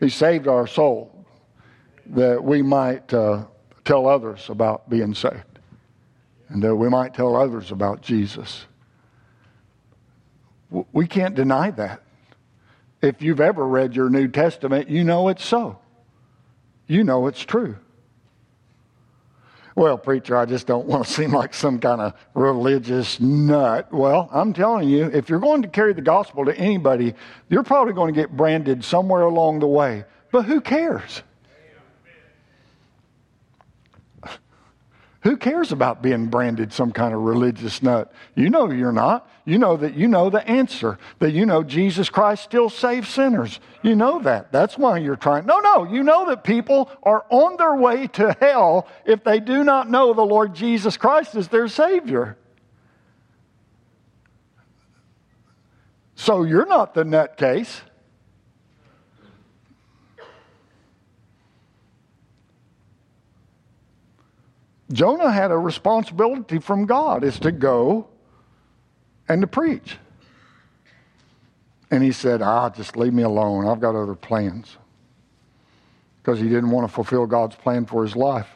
He 0.00 0.08
saved 0.08 0.48
our 0.48 0.66
soul 0.66 1.26
that 2.06 2.42
we 2.42 2.62
might 2.62 3.12
uh, 3.12 3.44
tell 3.84 4.08
others 4.08 4.48
about 4.48 4.88
being 4.88 5.12
saved 5.12 5.58
and 6.48 6.62
that 6.62 6.74
we 6.74 6.88
might 6.88 7.12
tell 7.12 7.36
others 7.36 7.72
about 7.72 8.00
Jesus. 8.00 8.64
We 10.70 11.06
can't 11.06 11.34
deny 11.34 11.72
that. 11.72 12.02
If 13.02 13.20
you've 13.20 13.40
ever 13.40 13.66
read 13.66 13.94
your 13.94 14.08
New 14.08 14.28
Testament, 14.28 14.88
you 14.88 15.04
know 15.04 15.28
it's 15.28 15.44
so. 15.44 15.78
You 16.86 17.04
know 17.04 17.26
it's 17.26 17.42
true. 17.42 17.76
Well, 19.74 19.96
preacher, 19.96 20.36
I 20.36 20.44
just 20.44 20.66
don't 20.66 20.86
want 20.88 21.06
to 21.06 21.12
seem 21.12 21.32
like 21.32 21.54
some 21.54 21.78
kind 21.78 22.00
of 22.00 22.14
religious 22.34 23.20
nut. 23.20 23.92
Well, 23.92 24.28
I'm 24.32 24.52
telling 24.52 24.88
you, 24.88 25.04
if 25.06 25.28
you're 25.28 25.40
going 25.40 25.62
to 25.62 25.68
carry 25.68 25.92
the 25.92 26.02
gospel 26.02 26.44
to 26.44 26.56
anybody, 26.56 27.14
you're 27.48 27.62
probably 27.62 27.94
going 27.94 28.14
to 28.14 28.20
get 28.20 28.36
branded 28.36 28.84
somewhere 28.84 29.22
along 29.22 29.60
the 29.60 29.68
way. 29.68 30.04
But 30.30 30.44
who 30.44 30.60
cares? 30.60 31.22
Who 35.22 35.36
cares 35.36 35.70
about 35.70 36.02
being 36.02 36.26
branded 36.26 36.72
some 36.72 36.90
kind 36.90 37.14
of 37.14 37.20
religious 37.20 37.80
nut? 37.80 38.12
You 38.34 38.50
know 38.50 38.70
you're 38.70 38.90
not. 38.90 39.28
You 39.44 39.56
know 39.58 39.76
that 39.76 39.94
you 39.94 40.08
know 40.08 40.30
the 40.30 40.46
answer, 40.48 40.98
that 41.20 41.30
you 41.32 41.46
know 41.46 41.62
Jesus 41.62 42.08
Christ 42.08 42.42
still 42.42 42.68
saves 42.68 43.08
sinners. 43.08 43.60
You 43.82 43.94
know 43.94 44.20
that. 44.20 44.50
That's 44.50 44.76
why 44.76 44.98
you're 44.98 45.16
trying. 45.16 45.46
No, 45.46 45.60
no, 45.60 45.84
you 45.84 46.02
know 46.02 46.26
that 46.26 46.42
people 46.42 46.90
are 47.04 47.24
on 47.30 47.56
their 47.56 47.76
way 47.76 48.08
to 48.08 48.36
hell 48.40 48.88
if 49.04 49.22
they 49.22 49.38
do 49.38 49.62
not 49.62 49.88
know 49.88 50.12
the 50.12 50.22
Lord 50.22 50.54
Jesus 50.54 50.96
Christ 50.96 51.36
is 51.36 51.48
their 51.48 51.68
Savior. 51.68 52.36
So 56.16 56.42
you're 56.42 56.66
not 56.66 56.94
the 56.94 57.04
nutcase. 57.04 57.80
Jonah 64.92 65.32
had 65.32 65.50
a 65.50 65.56
responsibility 65.56 66.58
from 66.58 66.86
God 66.86 67.24
is 67.24 67.38
to 67.40 67.52
go 67.52 68.08
and 69.28 69.40
to 69.40 69.46
preach. 69.46 69.96
And 71.90 72.02
he 72.02 72.12
said, 72.12 72.42
Ah, 72.42 72.70
just 72.70 72.96
leave 72.96 73.12
me 73.12 73.22
alone. 73.22 73.66
I've 73.66 73.80
got 73.80 73.94
other 73.94 74.14
plans. 74.14 74.76
Because 76.22 76.38
he 76.38 76.48
didn't 76.48 76.70
want 76.70 76.86
to 76.86 76.92
fulfill 76.92 77.26
God's 77.26 77.56
plan 77.56 77.86
for 77.86 78.02
his 78.02 78.14
life. 78.14 78.48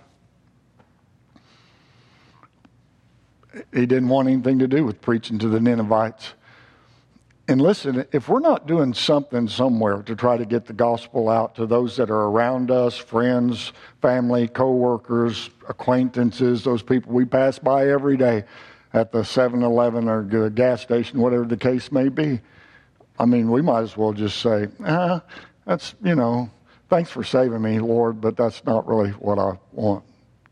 He 3.73 3.87
didn't 3.87 4.09
want 4.09 4.29
anything 4.29 4.59
to 4.59 4.69
do 4.69 4.85
with 4.85 5.01
preaching 5.01 5.39
to 5.39 5.49
the 5.49 5.61
Ninevites. 5.61 6.35
And 7.49 7.61
listen, 7.61 8.05
if 8.11 8.29
we're 8.29 8.41
not 8.41 8.67
doing 8.67 8.93
something 8.93 9.47
somewhere 9.47 10.03
to 10.03 10.17
try 10.17 10.37
to 10.37 10.45
get 10.45 10.67
the 10.67 10.73
gospel 10.73 11.29
out 11.29 11.55
to 11.57 11.67
those 11.67 11.97
that 11.97 12.11
are 12.11 12.25
around 12.25 12.73
us, 12.73 12.97
friends, 12.97 13.73
family, 14.03 14.49
coworkers, 14.49 15.51
acquaintances, 15.69 16.65
those 16.65 16.83
people 16.83 17.13
we 17.13 17.25
pass 17.25 17.61
by 17.61 17.89
every 17.89 18.17
day 18.17 18.43
at 18.93 19.13
the 19.13 19.21
7-Eleven 19.21 20.09
or 20.09 20.25
the 20.25 20.51
gas 20.51 20.83
station, 20.83 21.21
whatever 21.21 21.45
the 21.45 21.57
case 21.57 21.93
may 21.93 22.09
be, 22.09 22.41
I 23.19 23.27
mean, 23.27 23.51
we 23.51 23.63
might 23.63 23.83
as 23.83 23.97
well 23.97 24.13
just 24.13 24.41
say, 24.41 24.67
ah, 24.85 25.23
that's, 25.65 25.95
you 26.03 26.17
know, 26.17 26.51
thanks 26.91 27.11
for 27.11 27.23
saving 27.23 27.63
me, 27.63 27.79
Lord, 27.79 28.21
but 28.21 28.37
that's 28.37 28.65
not 28.65 28.89
really 28.89 29.11
what 29.11 29.39
I 29.39 29.53
want 29.73 30.05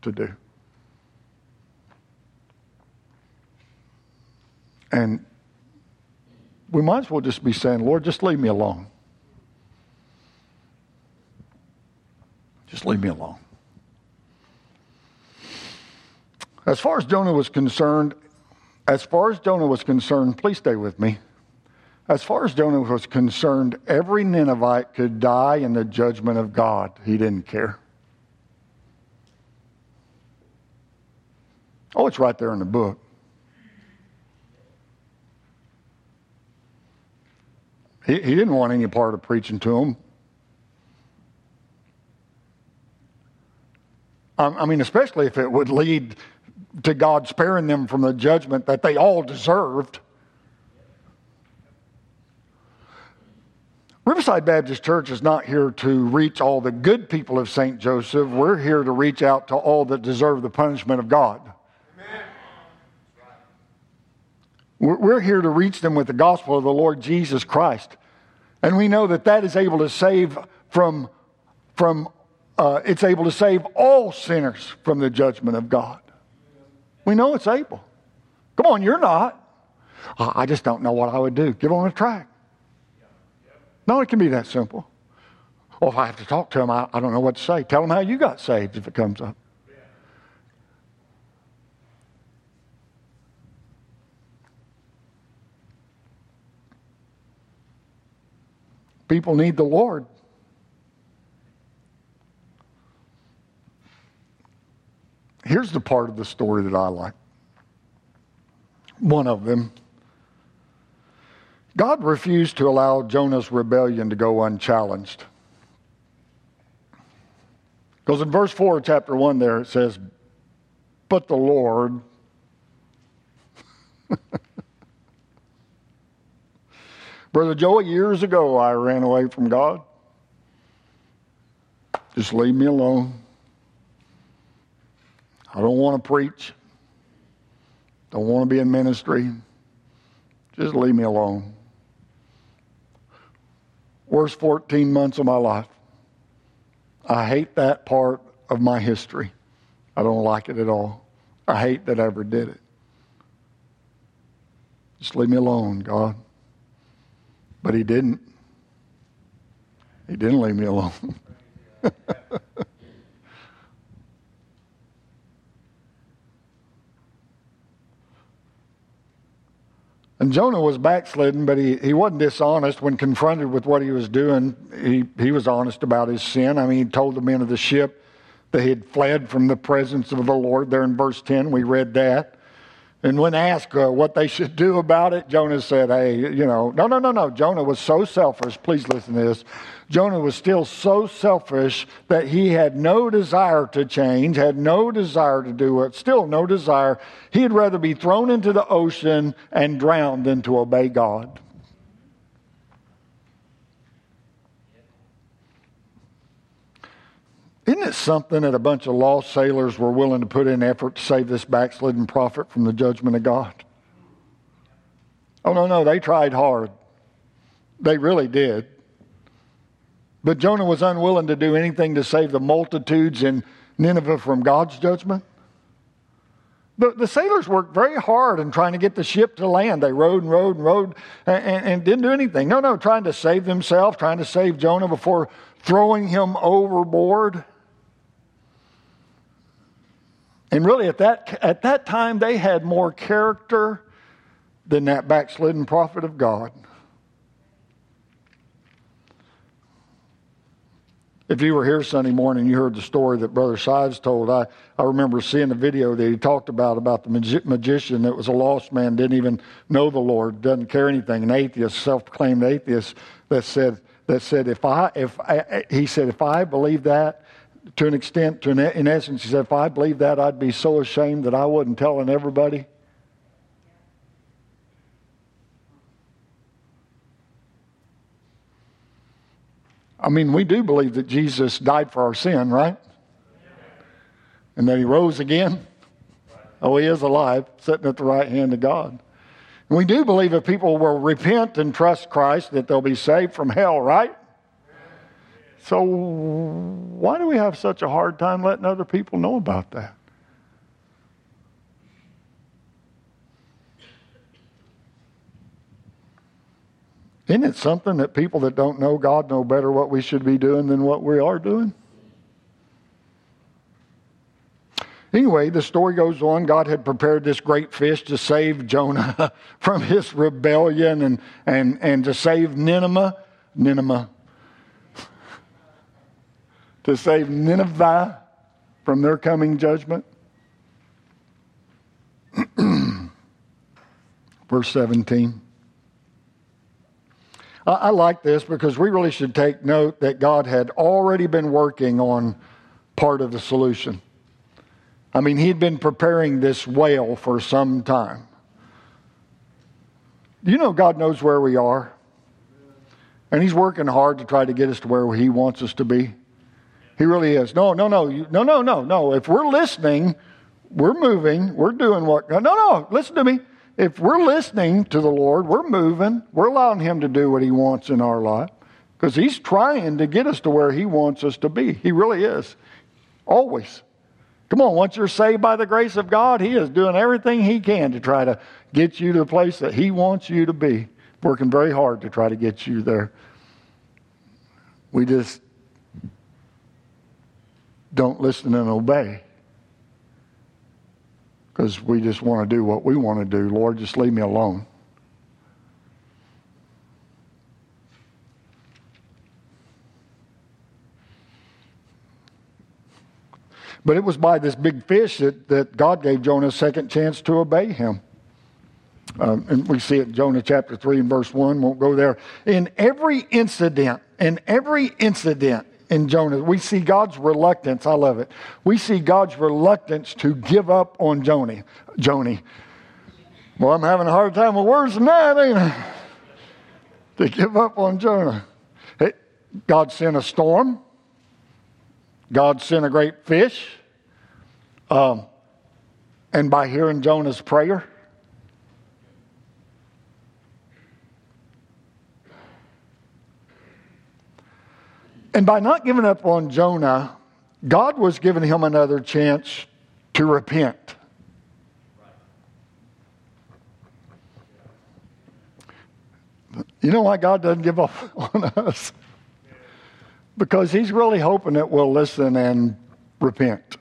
to 0.03 0.11
do. 0.13 0.33
And 4.93 5.25
we 6.75 6.81
might 6.81 7.05
as 7.05 7.09
well 7.09 7.21
just 7.21 7.41
be 7.41 7.53
saying, 7.53 7.79
Lord, 7.79 8.03
just 8.03 8.21
leave 8.21 8.37
me 8.37 8.49
alone. 8.49 8.87
Just 12.67 12.85
leave 12.85 12.99
me 12.99 13.07
alone. 13.07 13.37
As 16.65 16.81
far 16.81 16.97
as 16.97 17.05
Jonah 17.05 17.31
was 17.31 17.47
concerned, 17.47 18.13
as 18.89 19.03
far 19.03 19.31
as 19.31 19.39
Jonah 19.39 19.65
was 19.65 19.85
concerned, 19.85 20.37
please 20.37 20.57
stay 20.57 20.75
with 20.75 20.99
me. 20.99 21.17
As 22.09 22.23
far 22.23 22.43
as 22.43 22.53
Jonah 22.53 22.81
was 22.81 23.05
concerned, 23.05 23.77
every 23.87 24.25
Ninevite 24.25 24.93
could 24.93 25.21
die 25.21 25.55
in 25.55 25.71
the 25.71 25.85
judgment 25.85 26.37
of 26.37 26.51
God. 26.51 26.91
He 27.05 27.15
didn't 27.17 27.47
care. 27.47 27.79
Oh, 31.95 32.05
it's 32.07 32.19
right 32.19 32.37
there 32.37 32.51
in 32.51 32.59
the 32.59 32.65
book. 32.65 32.99
He, 38.05 38.13
he 38.13 38.35
didn't 38.35 38.53
want 38.53 38.71
any 38.71 38.87
part 38.87 39.13
of 39.13 39.21
preaching 39.21 39.59
to 39.59 39.79
them. 39.79 39.97
I 44.37 44.65
mean, 44.65 44.81
especially 44.81 45.27
if 45.27 45.37
it 45.37 45.49
would 45.49 45.69
lead 45.69 46.17
to 46.83 46.93
God 46.93 47.27
sparing 47.27 47.67
them 47.67 47.87
from 47.87 48.01
the 48.01 48.13
judgment 48.13 48.65
that 48.65 48.81
they 48.81 48.97
all 48.97 49.23
deserved. 49.23 49.99
Riverside 54.05 54.45
Baptist 54.45 54.83
Church 54.83 55.09
is 55.09 55.21
not 55.21 55.45
here 55.45 55.71
to 55.71 55.99
reach 56.05 56.41
all 56.41 56.59
the 56.59 56.71
good 56.71 57.09
people 57.09 57.39
of 57.39 57.49
St. 57.49 57.79
Joseph. 57.79 58.27
We're 58.29 58.57
here 58.57 58.83
to 58.83 58.91
reach 58.91 59.23
out 59.23 59.47
to 59.47 59.55
all 59.55 59.85
that 59.85 60.01
deserve 60.01 60.41
the 60.41 60.49
punishment 60.49 60.99
of 60.99 61.07
God. 61.07 61.41
We're 64.79 65.21
here 65.21 65.41
to 65.41 65.49
reach 65.49 65.81
them 65.81 65.95
with 65.95 66.07
the 66.07 66.13
gospel 66.13 66.57
of 66.57 66.63
the 66.63 66.73
Lord 66.73 66.99
Jesus 66.99 67.43
Christ. 67.43 67.95
And 68.61 68.75
we 68.75 68.87
know 68.87 69.07
that 69.07 69.23
that 69.25 69.43
is 69.43 69.55
able 69.55 69.79
to 69.79 69.89
save 69.89 70.37
from, 70.69 71.09
from 71.75 72.09
uh, 72.57 72.81
it's 72.85 73.03
able 73.03 73.23
to 73.23 73.31
save 73.31 73.65
all 73.75 74.11
sinners 74.11 74.73
from 74.83 74.99
the 74.99 75.09
judgment 75.09 75.55
of 75.55 75.69
God. 75.69 76.01
We 77.05 77.15
know 77.15 77.35
it's 77.35 77.47
able. 77.47 77.83
Come 78.57 78.65
on, 78.65 78.81
you're 78.81 78.99
not. 78.99 79.41
I 80.17 80.45
just 80.45 80.63
don't 80.63 80.81
know 80.81 80.91
what 80.91 81.09
I 81.09 81.19
would 81.19 81.35
do. 81.35 81.53
Get 81.53 81.71
on 81.71 81.87
a 81.87 81.91
track. 81.91 82.27
No, 83.87 84.01
it 84.01 84.09
can 84.09 84.19
be 84.19 84.29
that 84.29 84.47
simple. 84.47 84.89
Well, 85.79 85.91
if 85.91 85.97
I 85.97 86.05
have 86.05 86.15
to 86.17 86.25
talk 86.25 86.49
to 86.51 86.59
them, 86.59 86.69
I, 86.69 86.87
I 86.93 86.99
don't 86.99 87.13
know 87.13 87.19
what 87.19 87.35
to 87.35 87.43
say. 87.43 87.63
Tell 87.63 87.81
them 87.81 87.89
how 87.89 87.99
you 87.99 88.17
got 88.17 88.39
saved 88.39 88.77
if 88.77 88.87
it 88.87 88.93
comes 88.93 89.21
up. 89.21 89.35
People 99.07 99.35
need 99.35 99.55
the 99.55 99.63
Lord. 99.63 100.05
Here's 105.43 105.71
the 105.71 105.79
part 105.79 106.09
of 106.09 106.15
the 106.15 106.25
story 106.25 106.63
that 106.63 106.75
I 106.75 106.87
like. 106.87 107.13
One 108.99 109.27
of 109.27 109.45
them. 109.45 109.71
God 111.77 112.03
refused 112.03 112.57
to 112.57 112.67
allow 112.67 113.03
Jonah's 113.03 113.51
rebellion 113.51 114.09
to 114.09 114.15
go 114.15 114.43
unchallenged. 114.43 115.23
Because 118.03 118.21
in 118.21 118.31
verse 118.31 118.51
4 118.51 118.77
of 118.77 118.83
chapter 118.83 119.15
1 119.15 119.39
there 119.39 119.61
it 119.61 119.67
says, 119.67 119.99
But 121.09 121.27
the 121.27 121.35
Lord 121.35 122.01
Brother 127.35 127.53
Joey, 127.53 127.83
years 127.83 128.23
ago, 128.23 128.55
I 128.55 128.71
ran 128.71 129.03
away 129.03 129.27
from 129.27 129.49
God. 129.49 129.81
Just 132.15 132.31
leave 132.31 132.55
me 132.55 132.65
alone. 132.65 133.13
I 135.53 135.59
don't 135.59 135.75
want 135.75 136.01
to 136.01 136.07
preach. 136.07 136.53
Don't 138.09 138.25
want 138.25 138.43
to 138.49 138.55
be 138.55 138.59
in 138.59 138.71
ministry. 138.71 139.29
Just 140.55 140.75
leave 140.75 140.95
me 140.95 141.03
alone. 141.03 141.53
Worst 144.07 144.39
14 144.39 144.93
months 144.93 145.17
of 145.17 145.25
my 145.25 145.35
life. 145.35 145.67
I 147.05 147.27
hate 147.27 147.53
that 147.55 147.85
part 147.85 148.21
of 148.49 148.61
my 148.61 148.79
history. 148.79 149.33
I 149.97 150.03
don't 150.03 150.23
like 150.23 150.47
it 150.47 150.57
at 150.57 150.69
all. 150.69 151.05
I 151.49 151.59
hate 151.59 151.85
that 151.87 151.99
I 151.99 152.05
ever 152.05 152.23
did 152.23 152.47
it. 152.47 152.61
Just 154.99 155.17
leave 155.17 155.27
me 155.27 155.35
alone, 155.35 155.81
God. 155.81 156.15
But 157.65 157.73
He 157.73 157.83
didn't. 157.83 158.21
He 160.07 160.15
didn't 160.15 160.39
leave 160.39 160.55
me 160.55 160.67
alone. 160.67 160.91
And 170.17 170.31
Jonah 170.31 170.61
was 170.61 170.77
backslidden, 170.77 171.45
but 171.45 171.57
he, 171.57 171.75
he 171.75 171.93
wasn't 171.93 172.19
dishonest 172.19 172.81
when 172.81 172.95
confronted 172.95 173.51
with 173.51 173.65
what 173.65 173.81
he 173.81 173.91
was 173.91 174.07
doing. 174.07 174.55
He, 174.73 175.03
he 175.21 175.31
was 175.31 175.45
honest 175.45 175.83
about 175.83 176.07
his 176.07 176.23
sin. 176.23 176.57
I 176.57 176.65
mean, 176.65 176.77
he 176.77 176.85
told 176.85 177.15
the 177.15 177.21
men 177.21 177.41
of 177.41 177.49
the 177.49 177.57
ship 177.57 178.01
that 178.51 178.61
he 178.61 178.69
had 178.69 178.85
fled 178.85 179.29
from 179.29 179.47
the 179.47 179.57
presence 179.57 180.13
of 180.13 180.25
the 180.25 180.33
Lord. 180.33 180.71
There 180.71 180.83
in 180.83 180.95
verse 180.95 181.21
10, 181.21 181.51
we 181.51 181.63
read 181.63 181.93
that. 181.95 182.34
And 183.03 183.19
when 183.19 183.35
asked 183.35 183.75
uh, 183.75 183.91
what 183.91 184.15
they 184.15 184.25
should 184.25 184.55
do 184.55 184.79
about 184.79 185.13
it, 185.13 185.27
Jonah 185.27 185.61
said, 185.61 185.89
Hey, 185.89 186.15
you 186.15 186.45
know, 186.45 186.71
no, 186.71 186.87
no, 186.87 186.97
no, 186.97 187.11
no. 187.11 187.29
Jonah 187.29 187.63
was 187.63 187.77
so 187.77 188.03
selfish. 188.03 188.57
Please 188.63 188.87
listen 188.87 189.13
to 189.13 189.23
this. 189.23 189.43
Jonah 189.89 190.19
was 190.19 190.35
still 190.35 190.65
so 190.65 191.05
selfish 191.05 191.85
that 192.07 192.27
he 192.27 192.49
had 192.49 192.75
no 192.75 193.11
desire 193.11 193.67
to 193.67 193.85
change, 193.85 194.37
had 194.37 194.57
no 194.57 194.91
desire 194.91 195.43
to 195.43 195.53
do 195.53 195.83
it, 195.83 195.93
still 195.93 196.25
no 196.25 196.47
desire. 196.47 196.99
He'd 197.29 197.53
rather 197.53 197.77
be 197.77 197.93
thrown 197.93 198.31
into 198.31 198.51
the 198.51 198.67
ocean 198.67 199.35
and 199.51 199.79
drowned 199.79 200.25
than 200.25 200.41
to 200.43 200.57
obey 200.57 200.89
God. 200.89 201.39
Isn't 207.65 207.81
it 207.81 207.95
something 207.95 208.41
that 208.41 208.53
a 208.53 208.59
bunch 208.59 208.85
of 208.85 208.93
lost 208.93 209.31
sailors 209.31 209.79
were 209.79 209.91
willing 209.91 210.21
to 210.21 210.27
put 210.27 210.45
in 210.45 210.61
effort 210.61 210.95
to 210.95 211.01
save 211.01 211.27
this 211.27 211.45
backslidden 211.45 212.05
prophet 212.05 212.51
from 212.51 212.63
the 212.63 212.73
judgment 212.73 213.15
of 213.15 213.23
God? 213.23 213.53
Oh, 215.43 215.53
no, 215.53 215.65
no, 215.65 215.83
they 215.83 215.99
tried 215.99 216.33
hard. 216.33 216.71
They 217.79 217.97
really 217.97 218.27
did. 218.27 218.67
But 220.23 220.37
Jonah 220.37 220.65
was 220.65 220.81
unwilling 220.81 221.27
to 221.27 221.35
do 221.35 221.55
anything 221.55 221.95
to 221.95 222.03
save 222.03 222.31
the 222.31 222.39
multitudes 222.39 223.23
in 223.23 223.43
Nineveh 223.77 224.19
from 224.19 224.41
God's 224.41 224.77
judgment. 224.77 225.23
The, 226.77 226.91
the 226.91 227.07
sailors 227.07 227.47
worked 227.47 227.73
very 227.73 227.95
hard 227.95 228.39
in 228.39 228.51
trying 228.51 228.73
to 228.73 228.77
get 228.77 228.95
the 228.95 229.03
ship 229.03 229.37
to 229.37 229.47
land. 229.47 229.81
They 229.81 229.93
rowed 229.93 230.23
and 230.23 230.31
rowed 230.31 230.57
and 230.57 230.65
rowed 230.65 230.95
and, 231.25 231.43
and, 231.43 231.65
and 231.65 231.83
didn't 231.83 232.01
do 232.01 232.11
anything. 232.11 232.47
No, 232.47 232.59
no, 232.59 232.75
trying 232.75 233.05
to 233.05 233.13
save 233.13 233.45
themselves, 233.45 233.97
trying 233.97 234.17
to 234.17 234.25
save 234.25 234.57
Jonah 234.57 234.87
before 234.87 235.29
throwing 235.59 236.07
him 236.07 236.35
overboard. 236.37 237.43
And 240.55 240.65
really, 240.65 240.87
at 240.87 240.99
that, 240.99 241.37
at 241.41 241.63
that 241.63 241.85
time, 241.85 242.17
they 242.17 242.37
had 242.37 242.63
more 242.63 242.89
character 242.89 243.81
than 244.65 244.85
that 244.85 245.05
backslidden 245.05 245.65
prophet 245.65 246.05
of 246.05 246.17
God. 246.17 246.53
If 251.27 251.41
you 251.41 251.53
were 251.55 251.65
here 251.65 251.83
Sunday 251.83 252.11
morning, 252.11 252.45
you 252.45 252.55
heard 252.55 252.73
the 252.73 252.81
story 252.81 253.17
that 253.17 253.33
Brother 253.33 253.57
Sides 253.57 253.99
told. 253.99 254.29
I, 254.29 254.45
I 254.77 254.83
remember 254.83 255.19
seeing 255.19 255.49
the 255.49 255.55
video 255.55 255.93
that 255.93 256.09
he 256.09 256.15
talked 256.15 256.47
about 256.47 256.77
about 256.77 257.03
the 257.03 257.09
magi- 257.09 257.41
magician 257.43 258.03
that 258.03 258.15
was 258.15 258.29
a 258.29 258.31
lost 258.31 258.71
man, 258.71 258.95
didn't 258.95 259.17
even 259.17 259.41
know 259.67 259.89
the 259.89 259.99
Lord, 259.99 260.41
doesn't 260.41 260.67
care 260.67 260.87
anything, 260.87 261.21
an 261.23 261.31
atheist, 261.31 261.79
self-proclaimed 261.79 262.43
atheist 262.43 262.95
that 263.27 263.43
said 263.43 263.81
that 264.07 264.21
said 264.21 264.47
if 264.47 264.63
I 264.63 264.89
if 264.95 265.19
I, 265.19 265.65
he 265.69 265.85
said 265.85 266.07
if 266.07 266.21
I 266.21 266.45
believe 266.45 266.83
that 266.83 267.25
to 267.75 267.87
an 267.87 267.93
extent, 267.93 268.41
to 268.43 268.51
an, 268.51 268.59
in 268.59 268.87
essence, 268.87 269.23
he 269.23 269.29
said, 269.29 269.41
if 269.41 269.51
I 269.51 269.69
believed 269.69 269.99
that, 269.99 270.19
I'd 270.19 270.39
be 270.39 270.51
so 270.51 270.79
ashamed 270.79 271.23
that 271.23 271.33
I 271.33 271.45
wouldn't 271.45 271.77
telling 271.77 272.09
everybody. 272.09 272.65
I 279.99 280.09
mean, 280.09 280.33
we 280.33 280.43
do 280.43 280.61
believe 280.61 280.93
that 280.93 281.07
Jesus 281.07 281.57
died 281.57 281.91
for 281.91 282.03
our 282.03 282.13
sin, 282.13 282.51
right? 282.51 282.77
And 284.55 284.67
that 284.67 284.77
he 284.77 284.83
rose 284.83 285.19
again. 285.19 285.65
Oh, 286.61 286.77
he 286.77 286.85
is 286.85 287.01
alive, 287.01 287.45
sitting 287.57 287.87
at 287.87 287.97
the 287.97 288.03
right 288.03 288.27
hand 288.27 288.53
of 288.53 288.59
God. 288.59 288.99
And 289.69 289.77
we 289.77 289.83
do 289.83 290.05
believe 290.05 290.33
if 290.33 290.43
people 290.43 290.77
will 290.77 290.99
repent 290.99 291.57
and 291.57 291.73
trust 291.73 292.11
Christ, 292.11 292.51
that 292.51 292.67
they'll 292.67 292.81
be 292.81 292.95
saved 292.95 293.33
from 293.33 293.49
hell, 293.49 293.81
right? 293.81 294.15
So, 295.65 295.81
why 295.81 297.17
do 297.17 297.25
we 297.25 297.37
have 297.37 297.57
such 297.57 297.81
a 297.81 297.89
hard 297.89 298.19
time 298.19 298.43
letting 298.43 298.65
other 298.65 298.85
people 298.85 299.17
know 299.17 299.35
about 299.35 299.71
that? 299.71 299.95
Isn't 307.27 307.43
it 307.45 307.55
something 307.55 307.97
that 307.97 308.13
people 308.13 308.41
that 308.41 308.53
don't 308.53 308.79
know 308.79 308.99
God 308.99 309.27
know 309.27 309.43
better 309.43 309.71
what 309.71 309.89
we 309.89 310.03
should 310.03 310.23
be 310.23 310.37
doing 310.37 310.67
than 310.67 310.83
what 310.83 311.01
we 311.01 311.17
are 311.17 311.39
doing? 311.39 311.73
Anyway, 315.13 315.49
the 315.49 315.63
story 315.63 315.95
goes 315.95 316.21
on. 316.21 316.45
God 316.45 316.67
had 316.67 316.85
prepared 316.85 317.23
this 317.23 317.39
great 317.39 317.73
fish 317.73 318.03
to 318.03 318.19
save 318.19 318.67
Jonah 318.67 319.31
from 319.59 319.81
his 319.81 320.13
rebellion 320.13 321.01
and, 321.01 321.19
and, 321.47 321.79
and 321.81 322.03
to 322.03 322.13
save 322.13 322.55
Nineveh. 322.55 323.17
Nineveh 323.55 324.11
to 326.85 326.95
save 326.95 327.29
Nineveh 327.29 328.21
from 328.85 329.01
their 329.01 329.17
coming 329.17 329.57
judgment? 329.57 330.05
Verse 334.49 334.69
17. 334.69 335.41
I, 337.65 337.71
I 337.71 337.89
like 337.89 338.21
this 338.21 338.43
because 338.43 338.77
we 338.77 338.89
really 338.89 339.09
should 339.11 339.33
take 339.33 339.65
note 339.65 339.99
that 340.01 340.19
God 340.19 340.45
had 340.45 340.69
already 340.71 341.25
been 341.27 341.51
working 341.51 341.99
on 341.99 342.35
part 342.95 343.21
of 343.21 343.31
the 343.31 343.39
solution. 343.39 344.01
I 345.13 345.21
mean, 345.21 345.37
he'd 345.37 345.59
been 345.59 345.79
preparing 345.79 346.39
this 346.39 346.67
whale 346.67 347.15
for 347.15 347.39
some 347.39 347.83
time. 347.83 348.27
You 350.43 350.59
know, 350.59 350.71
God 350.71 350.99
knows 350.99 351.23
where 351.23 351.41
we 351.41 351.55
are. 351.55 351.91
And 353.31 353.41
He's 353.41 353.55
working 353.55 353.87
hard 353.87 354.19
to 354.19 354.25
try 354.25 354.45
to 354.45 354.53
get 354.53 354.69
us 354.69 354.79
to 354.81 354.87
where 354.87 355.11
He 355.15 355.29
wants 355.29 355.63
us 355.63 355.73
to 355.73 355.85
be. 355.85 356.13
He 356.97 357.05
really 357.05 357.35
is. 357.35 357.53
No, 357.53 357.73
no, 357.73 357.87
no, 357.87 358.05
no, 358.05 358.43
no, 358.43 358.61
no, 358.61 358.83
no. 358.83 359.13
If 359.13 359.27
we're 359.27 359.47
listening, 359.47 360.15
we're 360.69 360.93
moving, 360.93 361.55
we're 361.55 361.71
doing 361.71 362.05
what? 362.05 362.29
No, 362.29 362.39
no, 362.39 362.87
listen 362.91 363.15
to 363.15 363.23
me. 363.23 363.39
If 363.77 363.99
we're 363.99 364.23
listening 364.23 364.85
to 364.85 365.01
the 365.01 365.11
Lord, 365.11 365.47
we're 365.47 365.67
moving, 365.67 366.23
we're 366.31 366.47
allowing 366.47 366.79
Him 366.79 367.01
to 367.01 367.09
do 367.09 367.29
what 367.29 367.41
He 367.41 367.51
wants 367.51 367.89
in 367.89 367.99
our 367.99 368.21
life 368.21 368.49
because 368.97 369.15
He's 369.15 369.37
trying 369.37 369.97
to 369.97 370.07
get 370.07 370.27
us 370.27 370.39
to 370.41 370.49
where 370.49 370.71
He 370.71 370.85
wants 370.85 371.23
us 371.23 371.37
to 371.37 371.49
be. 371.49 371.73
He 371.73 371.91
really 371.91 372.23
is. 372.23 372.55
Always. 373.25 373.81
Come 374.47 374.61
on, 374.61 374.75
once 374.75 374.95
you're 374.95 375.07
saved 375.09 375.41
by 375.41 375.57
the 375.57 375.65
grace 375.65 375.97
of 375.97 376.09
God, 376.09 376.39
He 376.39 376.55
is 376.55 376.69
doing 376.69 376.95
everything 376.95 377.41
He 377.41 377.59
can 377.59 377.91
to 377.91 377.99
try 377.99 378.23
to 378.23 378.39
get 378.73 378.99
you 379.01 379.11
to 379.11 379.19
the 379.19 379.25
place 379.25 379.59
that 379.59 379.73
He 379.73 379.91
wants 379.91 380.29
you 380.29 380.45
to 380.45 380.53
be. 380.53 380.87
Working 381.21 381.49
very 381.49 381.71
hard 381.71 382.01
to 382.01 382.09
try 382.09 382.29
to 382.29 382.35
get 382.35 382.67
you 382.67 382.81
there. 382.81 383.11
We 384.91 385.05
just 385.05 385.41
don't 387.95 388.21
listen 388.21 388.53
and 388.53 388.69
obey 388.69 389.21
because 391.51 391.81
we 391.81 392.01
just 392.01 392.21
want 392.21 392.47
to 392.47 392.55
do 392.55 392.63
what 392.63 392.83
we 392.83 392.95
want 392.97 393.19
to 393.19 393.25
do. 393.25 393.49
Lord, 393.49 393.77
just 393.77 393.95
leave 393.95 394.11
me 394.11 394.21
alone. 394.21 394.65
But 403.85 403.97
it 403.97 404.03
was 404.03 404.17
by 404.17 404.39
this 404.39 404.55
big 404.55 404.83
fish 404.85 405.19
that, 405.19 405.47
that 405.47 405.77
God 405.77 406.01
gave 406.03 406.23
Jonah 406.23 406.47
a 406.47 406.51
second 406.51 406.89
chance 406.89 407.21
to 407.21 407.37
obey 407.37 407.71
him. 407.71 408.01
Um, 409.19 409.45
and 409.47 409.67
we 409.67 409.79
see 409.79 409.99
it 409.99 410.07
in 410.07 410.13
Jonah 410.13 410.41
chapter 410.41 410.75
3 410.75 411.01
and 411.01 411.09
verse 411.09 411.33
1. 411.33 411.61
Won't 411.61 411.79
go 411.79 411.95
there. 411.95 412.17
In 412.45 412.69
every 412.77 413.19
incident, 413.31 414.01
in 414.19 414.39
every 414.47 414.87
incident 414.99 415.67
in 415.89 416.07
Jonah. 416.07 416.41
We 416.41 416.57
see 416.57 416.79
God's 416.79 417.17
reluctance. 417.17 417.85
I 417.85 417.93
love 417.93 418.19
it. 418.19 418.31
We 418.63 418.77
see 418.77 418.99
God's 418.99 419.37
reluctance 419.37 420.13
to 420.15 420.35
give 420.35 420.69
up 420.69 420.95
on 420.99 421.23
Joni. 421.23 421.63
Joni. 421.97 422.41
Well, 423.59 423.71
I'm 423.71 423.83
having 423.83 424.07
a 424.07 424.11
hard 424.11 424.33
time 424.33 424.55
with 424.55 424.65
words 424.65 424.95
tonight, 424.95 425.41
ain't 425.41 425.57
I? 425.57 425.91
To 427.17 427.29
give 427.29 427.55
up 427.55 427.77
on 427.77 427.99
Jonah. 427.99 428.45
God 429.67 429.91
sent 429.91 430.17
a 430.17 430.21
storm. 430.21 430.79
God 432.31 432.61
sent 432.61 432.85
a 432.85 432.89
great 432.89 433.25
fish. 433.25 433.69
Um, 434.89 435.25
and 436.33 436.51
by 436.51 436.67
hearing 436.67 437.01
Jonah's 437.01 437.39
prayer, 437.41 437.87
And 445.35 445.45
by 445.45 445.59
not 445.59 445.83
giving 445.83 446.05
up 446.05 446.25
on 446.25 446.49
Jonah, 446.49 447.17
God 447.67 447.99
was 447.99 448.19
giving 448.19 448.41
him 448.41 448.63
another 448.63 449.01
chance 449.01 449.65
to 450.13 450.25
repent. 450.25 450.95
You 456.79 456.89
know 456.89 457.01
why 457.01 457.17
God 457.17 457.41
doesn't 457.41 457.63
give 457.63 457.81
up 457.81 457.91
on 458.33 458.45
us? 458.55 458.93
Because 460.37 460.71
He's 460.71 460.93
really 460.93 461.19
hoping 461.19 461.53
that 461.55 461.69
we'll 461.69 461.91
listen 461.91 462.37
and 462.37 462.77
repent. 463.19 463.75